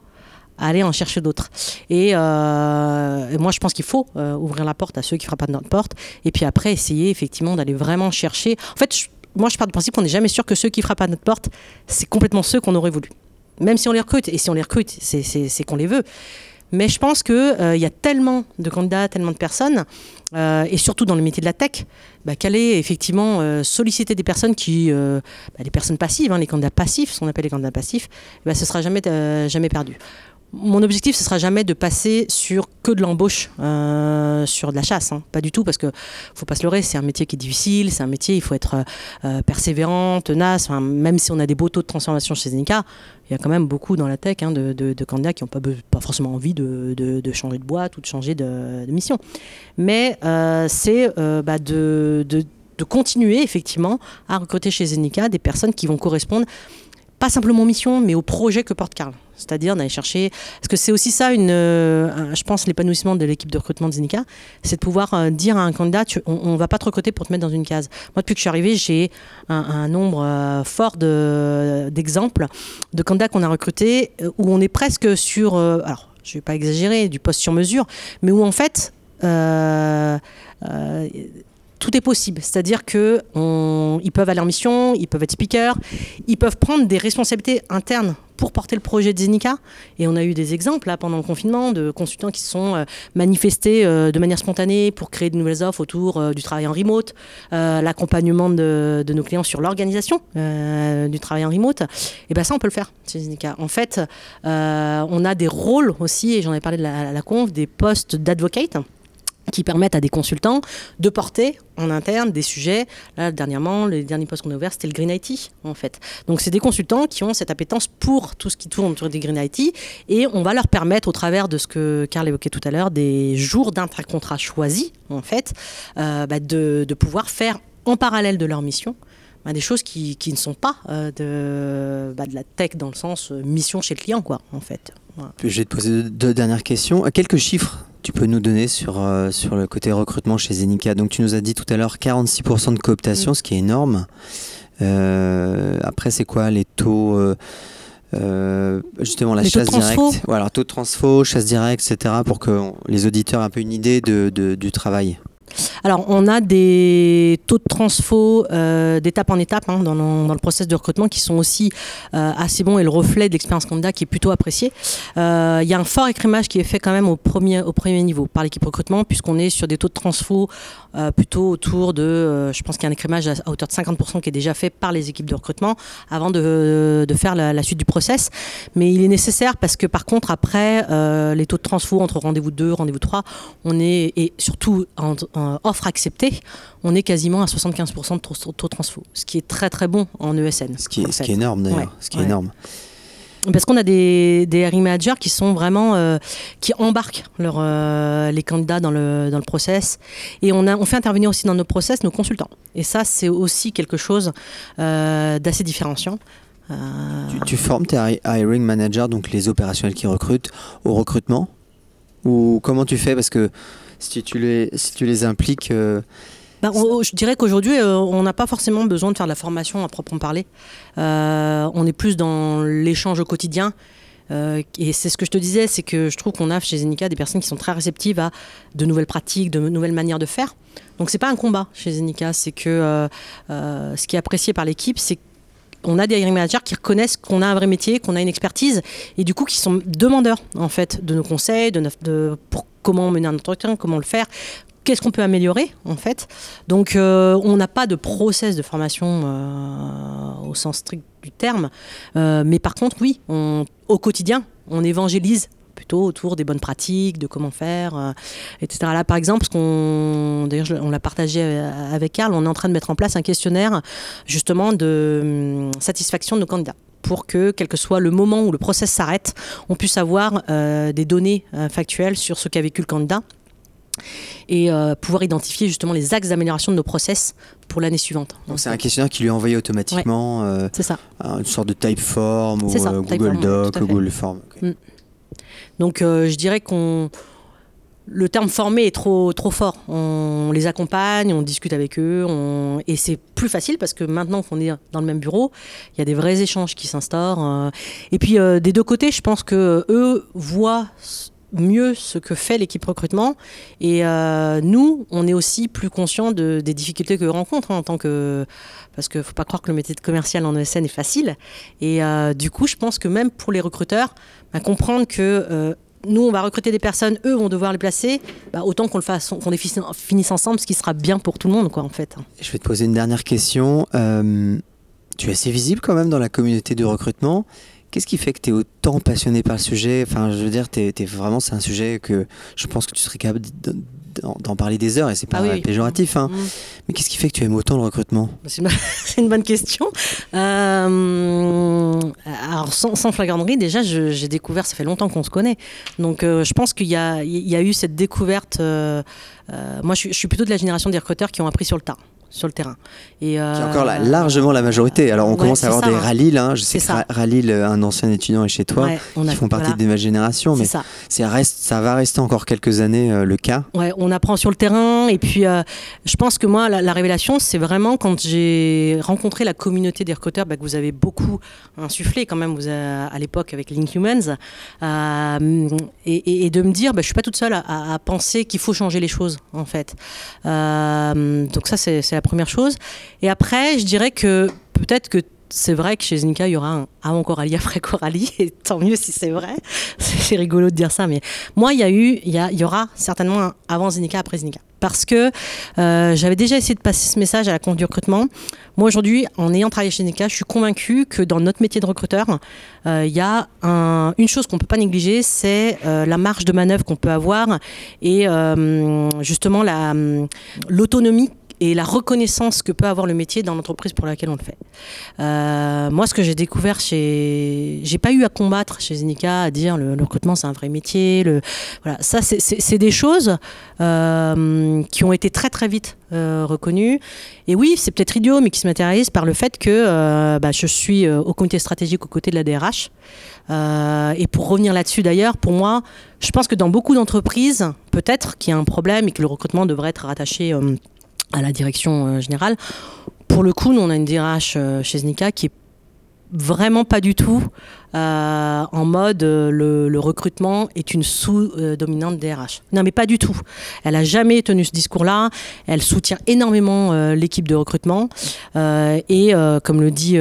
[0.57, 1.49] aller en chercher d'autres?
[1.89, 5.25] Et, euh, et moi je pense qu'il faut euh, ouvrir la porte à ceux qui
[5.25, 5.93] frappent à notre porte.
[6.23, 8.57] Et puis après essayer effectivement d'aller vraiment chercher.
[8.73, 11.01] En fait moi je pars du principe qu'on n'est jamais sûr que ceux qui frappent
[11.01, 11.49] à notre porte
[11.87, 13.09] c'est complètement ceux qu'on aurait voulu.
[13.59, 14.27] Même si on les recrute.
[14.27, 16.03] Et si on les recrute c'est qu'on les veut
[16.71, 19.85] mais je pense qu'il il y a tellement de candidats, tellement de personnes,
[20.33, 21.85] euh, et surtout dans le métier de la tech,
[22.25, 25.19] bah, qu'aller effectivement euh, solliciter des personnes qui, euh,
[25.57, 28.07] bah, personnes passives, hein, les candidats passifs, ce qu'on appelle les candidats passifs,
[28.45, 29.97] bah, ce sera jamais, euh, jamais perdu.
[30.53, 34.81] Mon objectif, ce sera jamais de passer sur que de l'embauche, euh, sur de la
[34.81, 35.11] chasse.
[35.11, 35.23] Hein.
[35.31, 35.91] Pas du tout, parce que
[36.35, 38.55] faut pas se leurrer, c'est un métier qui est difficile, c'est un métier, il faut
[38.55, 38.83] être
[39.23, 40.69] euh, persévérant, tenace.
[40.69, 42.83] même si on a des beaux taux de transformation chez Zenica,
[43.29, 46.01] il y a quand même beaucoup dans la tech hein, de, candidats qui n'ont pas,
[46.01, 49.19] forcément envie de, changer de boîte ou de changer de, mission.
[49.77, 52.25] Mais euh, c'est bah, de,
[52.89, 56.45] continuer effectivement à recruter chez Zenica des personnes qui vont correspondre
[57.21, 59.13] pas simplement aux missions, mais au projet que porte Carl.
[59.35, 60.31] C'est-à-dire d'aller chercher.
[60.59, 63.93] Parce que c'est aussi ça, une, euh, je pense, l'épanouissement de l'équipe de recrutement de
[63.93, 64.23] Zenica,
[64.63, 67.27] c'est de pouvoir euh, dire à un candidat on ne va pas te recruter pour
[67.27, 67.89] te mettre dans une case.
[68.15, 69.11] Moi, depuis que je suis arrivée, j'ai
[69.49, 72.47] un, nombre euh, fort d'exemples
[72.93, 75.55] de, candidats qu'on a recrutés où on est presque sur.
[75.55, 77.85] alors, je vais pas exagérer, du poste sur mesure,
[78.23, 78.93] mais où en fait
[81.81, 82.41] tout est possible.
[82.41, 85.75] C'est-à-dire qu'ils peuvent aller en mission, ils peuvent être speakers,
[86.27, 89.57] ils peuvent prendre des responsabilités internes pour porter le projet de Zenica.
[89.99, 92.75] Et on a eu des exemples là, pendant le confinement de consultants qui se sont
[92.75, 96.65] euh, manifestés euh, de manière spontanée pour créer de nouvelles offres autour euh, du travail
[96.65, 97.13] en remote,
[97.51, 101.81] l'accompagnement de, nos clients sur l'organisation du travail en remote.
[102.29, 103.55] Et bien ça, on peut le faire chez Zenica.
[103.57, 104.01] En fait,
[104.43, 108.15] on a des rôles aussi, et j'en ai parlé de la, la conf, des postes
[108.15, 108.77] d'advocate
[109.51, 110.61] qui permettent à des consultants
[110.99, 112.85] de porter en interne des sujets.
[113.17, 115.99] Là, dernièrement, le dernier poste qu'on a ouvert, c'était le Green IT, en fait.
[116.27, 119.19] Donc, c'est des consultants qui ont cette appétence pour tout ce qui tourne autour des
[119.19, 119.75] Green IT
[120.09, 122.91] et on va leur permettre, au travers de ce que Karl évoquait tout à l'heure,
[122.91, 125.53] des jours d'intracontrat choisis, en fait,
[125.97, 128.95] euh, bah, de, pouvoir faire en parallèle de leur mission
[129.43, 132.95] bah, des choses qui, ne sont pas euh, de, bah, de la tech dans le
[132.95, 134.93] sens euh, mission chez le client, quoi, en fait.
[135.43, 137.03] Je vais te poser deux dernières questions.
[137.13, 141.09] Quelques chiffres tu peux nous donner sur, euh, sur le côté recrutement chez Zenica Donc
[141.09, 144.05] tu nous as dit tout à l'heure 46% de cooptation, ce qui est énorme.
[144.81, 147.17] Euh, après, c'est quoi les taux
[148.13, 153.05] euh, justement la chasse directe, voilà, taux de transfo, chasse directe, etc., pour que les
[153.05, 155.17] auditeurs aient un peu une idée de, du travail.
[155.83, 160.35] Alors, on a des taux de transfo euh, d'étape en étape hein, dans, le, dans,
[160.35, 161.71] process de recrutement qui sont aussi
[162.13, 164.71] euh, assez bons et le reflet de l'expérience candidat qui est plutôt apprécié.
[165.17, 167.73] Euh, il y a un fort écrémage qui est fait quand même au premier, au
[167.73, 170.49] premier niveau par l'équipe recrutement, puisqu'on est sur des taux de transfo
[171.15, 174.27] plutôt autour de, je pense qu'il y a un écrémage à, hauteur de 50% qui
[174.27, 175.77] est déjà fait par les équipes de recrutement
[176.09, 178.29] avant de, de faire la, suite du process.
[178.75, 180.85] Mais il est nécessaire parce que par contre, après,
[181.33, 183.23] les taux de transfo entre rendez-vous 2, rendez-vous 3,
[183.63, 186.39] on est, et surtout en euh, offre acceptée,
[186.83, 190.37] on est quasiment à 75% de taux transfo, ce qui est très très bon en
[190.37, 190.77] ESN.
[190.77, 192.51] Ce qui est, énorme d'ailleurs, ce qui est énorme.
[193.51, 196.19] Parce qu'on a des, des RI managers qui sont vraiment euh,
[196.59, 199.97] qui embarquent leur, euh, les candidats dans le, dans le process
[200.43, 202.49] et on, a, on fait intervenir aussi dans nos process nos consultants.
[202.75, 204.31] Et ça, c'est aussi quelque chose
[204.77, 206.19] d'assez différenciant.
[206.69, 210.51] Tu, tu, formes tes hiring managers, donc les opérationnels qui recrutent,
[210.85, 211.49] au recrutement?
[212.23, 213.15] Ou comment tu fais?
[213.15, 213.49] Parce que
[214.01, 216.01] si tu les, impliques euh,
[216.61, 219.83] bah, je dirais qu'aujourd'hui, euh, on n'a pas forcément besoin de faire de la formation
[219.83, 220.45] à proprement parler.
[220.99, 223.73] Euh, on est plus dans l'échange au quotidien.
[224.29, 227.09] et c'est ce que je te disais, c'est que je trouve qu'on a chez Zenica
[227.09, 228.31] des personnes qui sont très réceptives à
[228.75, 230.55] de nouvelles pratiques, de nouvelles manières de faire.
[230.99, 233.09] Donc c'est pas un combat chez Zenica, c'est que
[233.49, 235.17] ce qui est apprécié par l'équipe, c'est
[235.81, 238.27] qu'on a des hiring managers qui reconnaissent qu'on a un vrai métier, qu'on a une
[238.27, 238.83] expertise,
[239.17, 243.11] et du coup qui sont demandeurs en fait de nos conseils, de, de pour comment
[243.11, 244.25] mener un entretien, comment le faire,
[244.83, 246.27] qu'est-ce qu'on peut améliorer en fait.
[246.67, 251.69] Donc euh, on n'a pas de process de formation euh, au sens strict du terme,
[252.15, 257.25] euh, mais par contre oui, au quotidien, on évangélise plutôt autour des bonnes pratiques, de
[257.25, 258.13] comment faire,
[258.61, 258.79] etc.
[258.93, 262.67] Là, par exemple, ce qu'on, d'ailleurs, on l'a partagé avec Karl, on est en train
[262.67, 263.81] de mettre en place un questionnaire
[264.27, 268.51] justement de hum, satisfaction de nos candidats pour que, quel que soit le moment où
[268.51, 269.33] le process s'arrête,
[269.69, 273.21] on puisse avoir euh, des données euh, factuelles sur ce qu'a vécu le candidat
[274.47, 277.35] et euh, pouvoir identifier justement les axes d'amélioration de nos process
[277.67, 278.35] pour l'année suivante.
[278.47, 280.97] Donc c'est un questionnaire qui lui est envoyé automatiquement, c'est ça.
[281.19, 282.67] une sorte de Typeform ou
[283.03, 284.39] Google Doc, Google Form.
[284.61, 284.71] Mm.
[285.79, 287.09] Donc je dirais qu'on
[288.07, 289.77] le terme formé est trop, trop fort.
[289.87, 292.25] On les accompagne, on discute avec eux,
[292.87, 295.51] et c'est plus facile parce que maintenant qu'on est dans le même bureau,
[295.93, 297.43] il y a des vrais échanges qui s'instaurent.
[297.43, 297.69] Euh.
[298.11, 300.87] Et puis euh, des deux côtés, je pense que eux voient
[301.53, 303.35] mieux ce que fait l'équipe recrutement
[303.81, 307.83] et euh, nous on est aussi plus conscients de, des difficultés que rencontrent hein, en
[307.83, 308.45] tant que
[308.95, 311.35] parce qu'il faut pas croire que le métier de commercial en ESN est facile
[311.81, 311.99] et
[312.35, 314.15] du coup je pense que même pour les recruteurs
[314.53, 315.75] bah, comprendre que
[316.07, 318.21] nous, on va recruter des personnes, eux vont devoir les placer,
[318.53, 321.47] bah, autant qu'on le fasse, qu'on les finisse ensemble, ce qui sera bien pour tout
[321.47, 322.15] le monde, quoi, en fait.
[322.39, 323.87] Je vais te poser une dernière question.
[323.95, 324.57] Euh,
[325.17, 327.45] tu es assez visible quand même dans la communauté de recrutement.
[327.91, 330.05] Qu'est-ce qui fait que tu es autant passionné par le sujet?
[330.07, 330.67] Enfin, je veux dire,
[331.07, 332.25] vraiment, c'est un sujet que
[332.55, 333.41] je pense que tu serais capable
[334.21, 335.61] d'en, parler des heures et c'est pas Ah oui.
[335.61, 336.17] péjoratif.
[336.17, 336.29] Hein.
[336.31, 336.37] Mm.
[336.87, 338.29] Mais qu'est-ce qui fait que tu aimes autant le recrutement?
[338.45, 338.69] C'est une,
[339.05, 339.87] c'est une bonne question.
[340.33, 341.99] Euh,
[342.49, 345.57] alors, sans, sans flagornerie, déjà, j'ai découvert, ça fait longtemps qu'on se connaît.
[345.99, 348.57] Donc, euh, je pense qu'il y a, il y a eu cette découverte.
[348.59, 349.01] euh,
[349.83, 351.97] moi, je suis plutôt de la génération des recruteurs qui ont appris sur le tas,
[352.31, 352.75] sur le terrain.
[353.21, 355.11] Et, Qui est euh, encore là, largement la majorité.
[355.11, 355.99] Alors on ouais, commence à avoir ça, des hein.
[355.99, 356.55] Ralil, hein.
[356.55, 356.93] je sais que ça.
[356.95, 359.67] Ra- Ralil, euh, un ancien étudiant est chez toi, ouais, on a- qui font partie
[359.67, 360.83] voilà, de ma génération, mais ça.
[361.29, 363.65] reste, ça va rester encore quelques années euh, le cas.
[363.75, 365.07] Ouais, on apprend sur le terrain.
[365.09, 365.61] Et puis, euh,
[366.05, 370.13] je pense que moi, la, la révélation, c'est vraiment quand j'ai rencontré la communauté des
[370.13, 371.39] recruteurs bah, que vous avez beaucoup
[371.77, 374.37] insufflé quand même vous, à l'époque avec Link Humans.
[374.81, 375.67] Euh,
[376.05, 378.45] et, et- et de me dire, bah, je suis pas toute seule à, à- penser
[378.45, 379.93] qu'il faut changer les choses, en fait.
[380.45, 382.75] Donc ça, c'est c'est première chose.
[383.21, 385.19] Et après, je dirais que peut-être que
[385.53, 388.79] c'est vrai que chez Zenica, il y aura un avant Coralie, après Coralie, et tant
[388.79, 389.53] mieux si c'est vrai.
[389.97, 391.19] C'est rigolo de dire ça, mais
[391.57, 394.19] moi, il y a eu, il y, a- il y aura certainement un avant Zenica,
[394.19, 394.61] après Zenica.
[394.79, 395.29] Parce que
[395.77, 398.25] euh, j'avais déjà essayé de passer ce message à la compte du recrutement.
[398.77, 401.85] Moi, aujourd'hui, en ayant travaillé chez Zenica, je suis convaincue que dans notre métier de
[401.85, 402.25] recruteur,
[402.87, 406.17] euh, il y a un- une chose qu'on ne peut pas négliger, c'est euh, la
[406.17, 407.59] marge de manœuvre qu'on peut avoir
[408.01, 408.25] et
[409.19, 409.93] justement la,
[410.69, 411.29] l'autonomie
[411.61, 414.57] et la reconnaissance que peut avoir le métier dans l'entreprise pour laquelle on le fait.
[415.19, 419.51] Euh, moi, ce que j'ai découvert chez, j'ai pas eu à combattre chez Zenica à
[419.51, 421.23] dire le, le recrutement c'est un vrai métier.
[421.83, 423.37] Voilà, ça c'est- des choses
[423.79, 426.99] euh, qui ont été très très vite euh, reconnues.
[427.47, 430.65] Et oui, c'est peut-être idiot, mais qui se matérialise par le fait que bah, je
[430.65, 432.89] suis au comité stratégique aux côtés de la DRH.
[434.17, 435.83] Et pour revenir là-dessus d'ailleurs, pour moi,
[436.19, 439.27] je pense que dans beaucoup d'entreprises, peut-être qu'il y a un problème et que le
[439.27, 440.53] recrutement devrait être rattaché
[441.31, 442.55] à la direction euh, générale.
[443.27, 445.51] Pour le coup, nous, on a une DRH euh, chez Znika qui est
[446.31, 447.43] vraiment pas du tout
[447.93, 452.61] euh, en mode euh, le, recrutement est une sous-dominante DRH.
[452.71, 453.37] Non, mais pas du tout.
[453.83, 455.29] Elle a jamais tenu ce discours-là.
[455.67, 458.09] Elle soutient énormément euh, l'équipe de recrutement.
[458.55, 459.33] Et
[459.63, 460.13] comme le dit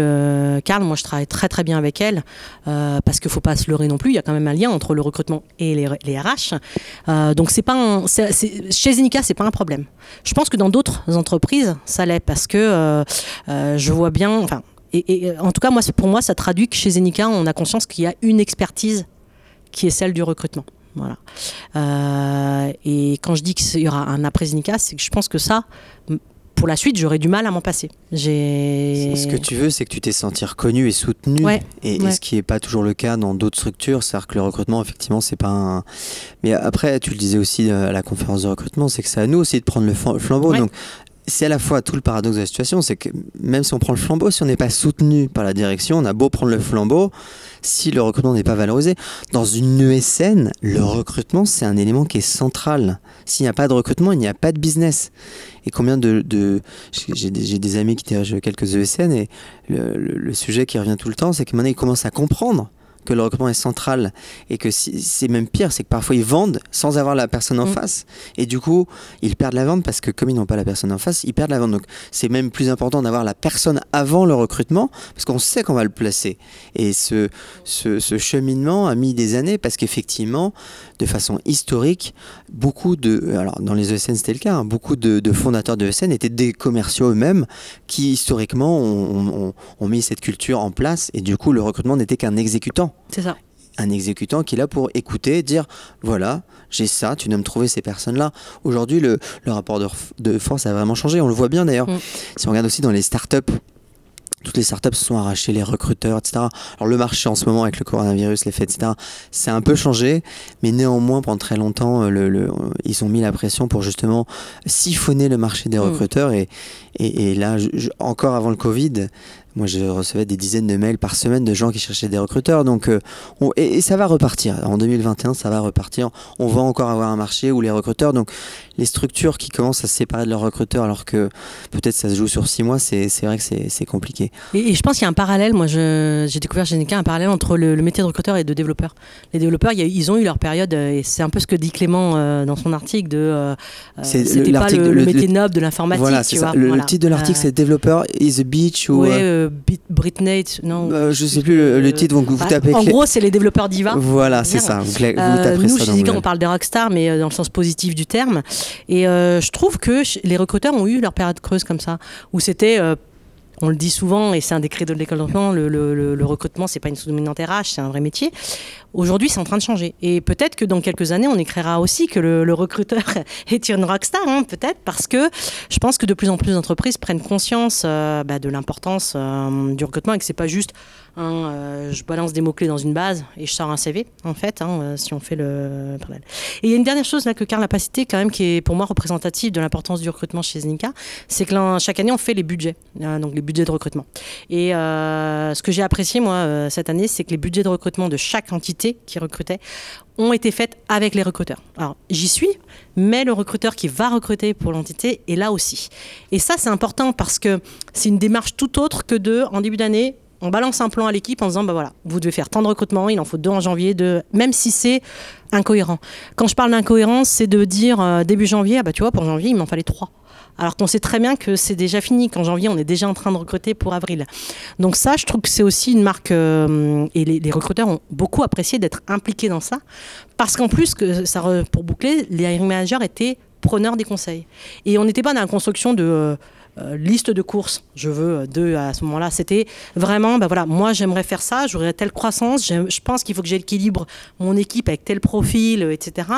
[0.65, 2.23] Karl, moi je travaille très très bien avec elle
[2.65, 4.11] parce qu'il faut pas se leurrer non plus.
[4.11, 6.55] Il y a quand même un lien entre le recrutement et les, les RH.
[7.35, 9.85] Donc c'est pas un, c'est- chez pas un problème.
[10.25, 13.05] Je pense que dans d'autres entreprises ça l'est parce que
[13.49, 14.47] je vois bien.
[14.93, 17.53] Et, et, en tout cas moi pour moi ça traduit que chez Zenica on a
[17.53, 19.07] conscience qu'il y a une expertise
[19.73, 20.65] qui est celle du recrutement.
[20.97, 21.19] Voilà.
[21.77, 25.29] Euh, et quand je dis qu'il y aura un après Zenica, c'est que je pense
[25.29, 25.65] que ça,
[26.57, 27.91] pour la suite, j'aurais du mal à m'en passer.
[28.13, 31.45] Ce que tu veux, c'est que tu t'es senti reconnu et soutenu.
[31.45, 34.43] Ouais, et, ce qui n'est pas toujours le cas dans d'autres structures, c'est-à-dire que le
[34.43, 35.85] recrutement, effectivement, c'est pas un.
[36.43, 39.21] Mais après, tu le disais aussi euh, à la conférence de recrutement, c'est que c'est
[39.21, 40.51] à nous aussi de prendre le flam- flambeau.
[40.51, 40.59] Ouais.
[40.59, 40.73] Donc,
[41.27, 43.09] c'est à la fois tout le paradoxe de la situation, c'est que
[43.41, 46.05] même si on prend le flambeau, si on n'est pas soutenu par la direction, on
[46.05, 47.11] a beau prendre le flambeau,
[47.63, 48.95] si le recrutement n'est pas valorisé,
[49.33, 53.01] dans une ESN, le recrutement, c'est un élément qui est central.
[53.27, 55.13] S'il n'y a pas de recrutement, il n'y a pas de business.
[55.67, 56.25] Et combien de...
[56.93, 59.29] j'ai- des, amis qui dirigent quelques ESN et
[59.69, 62.11] le, le- le sujet qui revient tout le temps, c'est que maintenant ils commencent à
[62.11, 62.71] comprendre
[63.05, 64.13] que le recrutement est central
[64.51, 67.59] et que si- c'est même pire, c'est que parfois ils vendent sans avoir la personne
[67.61, 67.73] en Mm.
[67.73, 68.87] face et du coup
[69.23, 71.33] ils perdent la vente parce que comme ils n'ont pas la personne en face, ils
[71.35, 71.71] perdent la vente.
[71.71, 75.75] Donc c'est même plus important d'avoir la personne avant le recrutement parce qu'on sait qu'on
[75.75, 76.37] va le placer.
[76.75, 77.29] Et ce,
[77.65, 80.53] ce, ce cheminement a mis des années parce qu'effectivement,
[81.01, 82.15] de façon historique,
[82.53, 85.87] beaucoup de, alors dans les ESN c'était le cas, hein, beaucoup de, de fondateurs de
[85.87, 87.47] ESN étaient des commerciaux eux-mêmes
[87.87, 91.97] qui historiquement ont, ont- ont mis cette culture en place et du coup le recrutement
[91.97, 93.37] n'était qu'un exécutant C'est ça.
[93.79, 95.65] un exécutant qui est là pour écouter, dire
[96.03, 98.31] voilà, j'ai ça, tu dois me trouver ces personnes-là.
[98.65, 99.81] Aujourd'hui, le, le rapport
[100.19, 101.21] de force a vraiment changé.
[101.21, 101.89] On le voit bien d'ailleurs.
[101.89, 101.99] Mm.
[102.37, 103.53] Si on regarde aussi dans les startups,
[104.43, 106.47] toutes les startups se sont arrachées les recruteurs, etc.
[106.79, 108.93] Alors le marché en ce moment avec le coronavirus, les faits, etc.
[109.31, 110.23] C'est un peu changé,
[110.63, 112.51] mais néanmoins pendant très longtemps, euh, le, le-
[112.85, 114.27] ils ont mis la pression pour justement
[114.67, 115.83] siphonner le marché des Mm.
[115.83, 116.33] recruteurs.
[116.33, 116.49] Et,
[116.99, 119.09] et, et là, je- je- encore avant le Covid,
[119.57, 122.65] moi je recevais des dizaines de mails par semaine de gens qui cherchaient des recruteurs.
[122.65, 122.99] Donc, euh,
[123.41, 124.61] on- et, et ça va repartir.
[124.67, 126.11] En 2021, ça va repartir.
[126.39, 128.31] On va encore avoir un marché où les recruteurs, donc
[128.81, 131.29] les structures qui commencent à se séparer de leurs recruteurs alors que
[131.71, 134.33] peut-être ça se joue sur six mois, c'est vrai que c'est compliqué.
[134.55, 135.53] Et, et je pense qu'il y a un parallèle.
[135.55, 138.55] Moi, j'ai découvert chez Zenica un parallèle entre le, le métier de recruteur et de
[138.55, 138.95] développeur.
[139.33, 141.39] Les développeurs, il y a- ils ont eu leur période, euh, et c'est un peu
[141.41, 143.19] ce que dit Clément euh, dans son article de.
[143.19, 143.55] euh,
[143.99, 146.01] euh, C'était pas le, métier noble de l'informatique.
[146.01, 146.47] voilà, tu c'est ça.
[146.53, 146.85] vois, Le, voilà.
[146.85, 149.05] titre de l'article, c'est Developer is a beach ou.
[149.05, 150.89] Bit- Britney, non.
[151.13, 152.75] je sais plus le, titre, donc vous bah, tapez.
[152.75, 153.95] en gros, c'est les développeurs diva.
[153.97, 154.79] Voilà, c'est ça.
[154.79, 155.13] Vous, vous Euh,
[155.45, 156.13] taperez nous, ça chez Google.
[156.17, 158.43] on parle de rockstar, mais dans le sens positif du terme.
[158.89, 161.99] Et euh, je trouve que les recruteurs ont eu leur période creuse comme ça,
[162.33, 162.79] où c'était.
[162.79, 162.97] euh,
[163.63, 166.67] on le dit souvent, et c'est un des de l'école d'enseignement, le, le, le, recrutement,
[166.67, 168.33] c'est pas une sous-dominante RH, c'est un vrai métier.
[168.95, 169.95] Aujourd'hui, c'est en train de changer.
[170.01, 173.03] Et peut-être que dans quelques années, on écrira aussi que le, recruteur
[173.51, 175.29] est une rockstar, hein, peut-être, parce que
[175.69, 179.85] je pense que de plus en plus d'entreprises prennent conscience euh, bah, de l'importance du
[179.85, 180.73] recrutement et que c'est pas juste
[181.17, 184.35] Hein, euh, je balance des mots-clés dans une base et je sors un CV, en
[184.35, 186.23] fait, hein, euh, si on fait le parallèle.
[186.63, 188.31] Et il y a une dernière chose là que Karl n'a pas cité, quand même,
[188.31, 190.93] qui est pour moi représentative de l'importance du recrutement chez Zenica,
[191.29, 194.07] c'est que chaque année, on fait les budgets, hein, donc les budgets de recrutement.
[194.49, 198.09] Et euh, ce que j'ai apprécié, moi, cette année, c'est que les budgets de recrutement
[198.09, 199.59] de chaque entité qui recrutait
[200.19, 201.63] ont été faits avec les recruteurs.
[201.77, 202.51] Alors, j'y suis,
[202.97, 205.89] mais le recruteur qui va recruter pour l'entité est là aussi.
[206.31, 207.61] Et ça, c'est important parce que
[207.93, 211.13] c'est une démarche tout autre que de, en début d'année, on balance un plan à
[211.13, 213.51] l'équipe en disant bah voilà, vous devez faire tant de recrutements, il en faut deux
[213.51, 215.03] en janvier, deux, même si c'est
[215.53, 215.99] incohérent.
[216.37, 219.25] Quand je parle d'incohérence, c'est de dire euh, début janvier, ah bah tu vois, pour
[219.25, 220.11] janvier, il m'en fallait trois.
[220.59, 223.15] Alors qu'on sait très bien que c'est déjà fini, qu'en janvier, on est déjà en
[223.15, 224.27] train de recruter pour avril.
[224.79, 228.43] Donc ça, je trouve que c'est aussi une marque, euh, et les, recruteurs ont beaucoup
[228.43, 229.79] apprécié d'être impliqués dans ça,
[230.37, 234.47] parce qu'en plus, que ça, pour boucler, les hiring managers étaient preneurs des conseils.
[234.85, 236.05] Et on n'était pas dans la construction de...
[236.05, 236.37] Euh,
[236.79, 239.31] euh, liste de courses, je veux deux à ce moment-là.
[239.31, 239.67] C'était
[239.97, 243.49] vraiment, ben voilà, moi j'aimerais faire ça, j'aurais telle croissance, je pense qu'il faut que
[243.49, 244.07] j'équilibre
[244.39, 246.29] mon équipe avec tel profil, etc.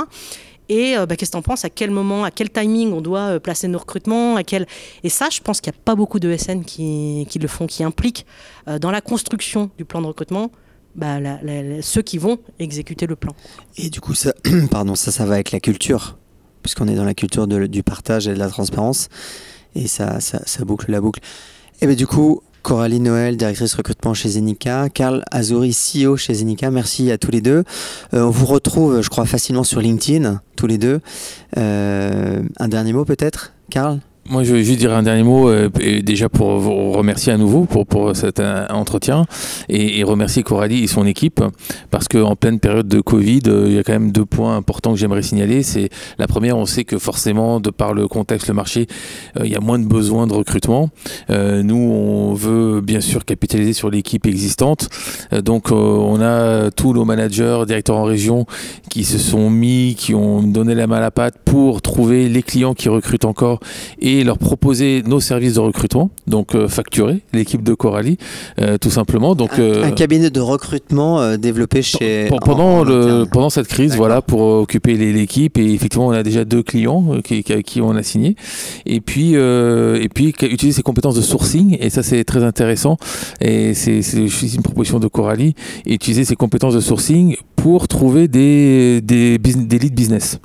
[0.68, 1.64] Et euh, ben, qu'est-ce que tu en penses?
[1.64, 4.36] À quel moment, à quel timing on doit euh, placer nos recrutements?
[4.36, 4.66] À quel...
[5.02, 7.66] Et ça, je pense qu'il n'y a pas beaucoup de SN qui, qui, le font,
[7.66, 8.24] qui impliquent
[8.80, 10.50] dans la construction du plan de recrutement
[10.94, 11.18] bah,
[11.80, 13.34] ceux qui vont exécuter le plan.
[13.76, 14.32] Et du coup, ça,
[14.70, 16.18] pardon, ça, ça va avec la culture,
[16.62, 19.08] puisqu'on est dans la culture du partage et de la transparence
[19.74, 21.20] et ça, ça, ça, boucle la boucle.
[21.80, 26.70] Et bien du coup, Coralie Noël, directrice recrutement chez Zenica, Karl Azouri, CEO chez Zenica,
[26.70, 27.64] merci à tous les deux.
[28.14, 31.00] Euh, on vous retrouve, je crois, facilement sur LinkedIn, tous les deux.
[31.58, 34.00] Euh, un dernier mot peut-être, Karl?
[34.30, 35.68] Moi, je vais juste dire un dernier mot, euh,
[36.00, 39.26] déjà pour vous remercier à nouveau pour, pour cet euh, entretien
[39.68, 41.40] et, remercier Coralie et son équipe
[41.90, 44.92] parce qu'en pleine période de Covid, euh, il y a quand même deux points importants
[44.92, 45.64] que j'aimerais signaler.
[45.64, 48.86] C'est la première, on sait que forcément, de par le contexte, le marché,
[49.42, 50.90] il y a moins de besoins de recrutement.
[51.28, 54.88] nous, on veut bien sûr capitaliser sur l'équipe existante.
[55.32, 58.46] donc, on a tous nos managers, directeurs en région
[58.88, 62.42] qui se sont mis, qui ont donné la main à la pâte pour trouver les
[62.42, 63.60] clients qui recrutent encore
[64.00, 68.18] et leur proposer nos services de recrutement, donc euh, facturer l'équipe de Coralie,
[68.60, 69.34] euh, tout simplement.
[69.34, 72.28] Donc, un, un, euh, cabinet de recrutement développé chez.
[72.44, 75.58] Pendant, le, pendant cette crise, voilà, pour occuper l'équipe.
[75.58, 78.36] Et effectivement, on a déjà deux clients qui, qui, on a signé.
[78.86, 81.76] Et puis, et puis utiliser ses compétences de sourcing.
[81.80, 82.96] Et ça, c'est très intéressant.
[83.40, 85.54] Et c'est une proposition de Coralie.
[85.86, 90.38] Et utiliser ses compétences de sourcing pour trouver des, des, des leads business.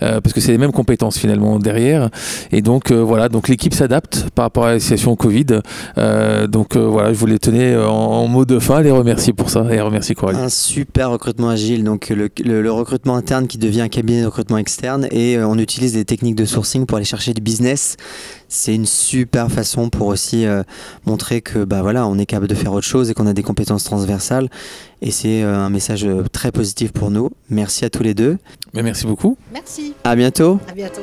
[0.00, 2.10] parce que c'est les mêmes compétences finalement derrière.
[2.52, 5.60] Et donc, voilà, donc l'équipe s'adapte par rapport à la situation Covid.
[5.98, 9.50] Euh, donc euh, voilà, je voulais tenir en, en, mot de fin, les remercier pour
[9.50, 10.38] ça et remercier Coralie.
[10.38, 15.06] Un super recrutement agile, donc le, recrutement interne qui devient un cabinet de recrutement externe
[15.10, 17.96] et euh, on utilise des techniques de sourcing pour aller chercher du business.
[18.48, 20.44] C'est une super façon pour aussi
[21.06, 23.44] montrer que bah voilà, on est capable de faire autre chose et qu'on a des
[23.44, 24.48] compétences transversales.
[25.02, 27.30] Et c'est un message très positif pour nous.
[27.48, 28.38] Merci à tous les deux.
[28.74, 29.36] Mais merci beaucoup.
[29.52, 29.94] Merci.
[30.02, 30.58] À bientôt.
[30.68, 31.02] À bientôt.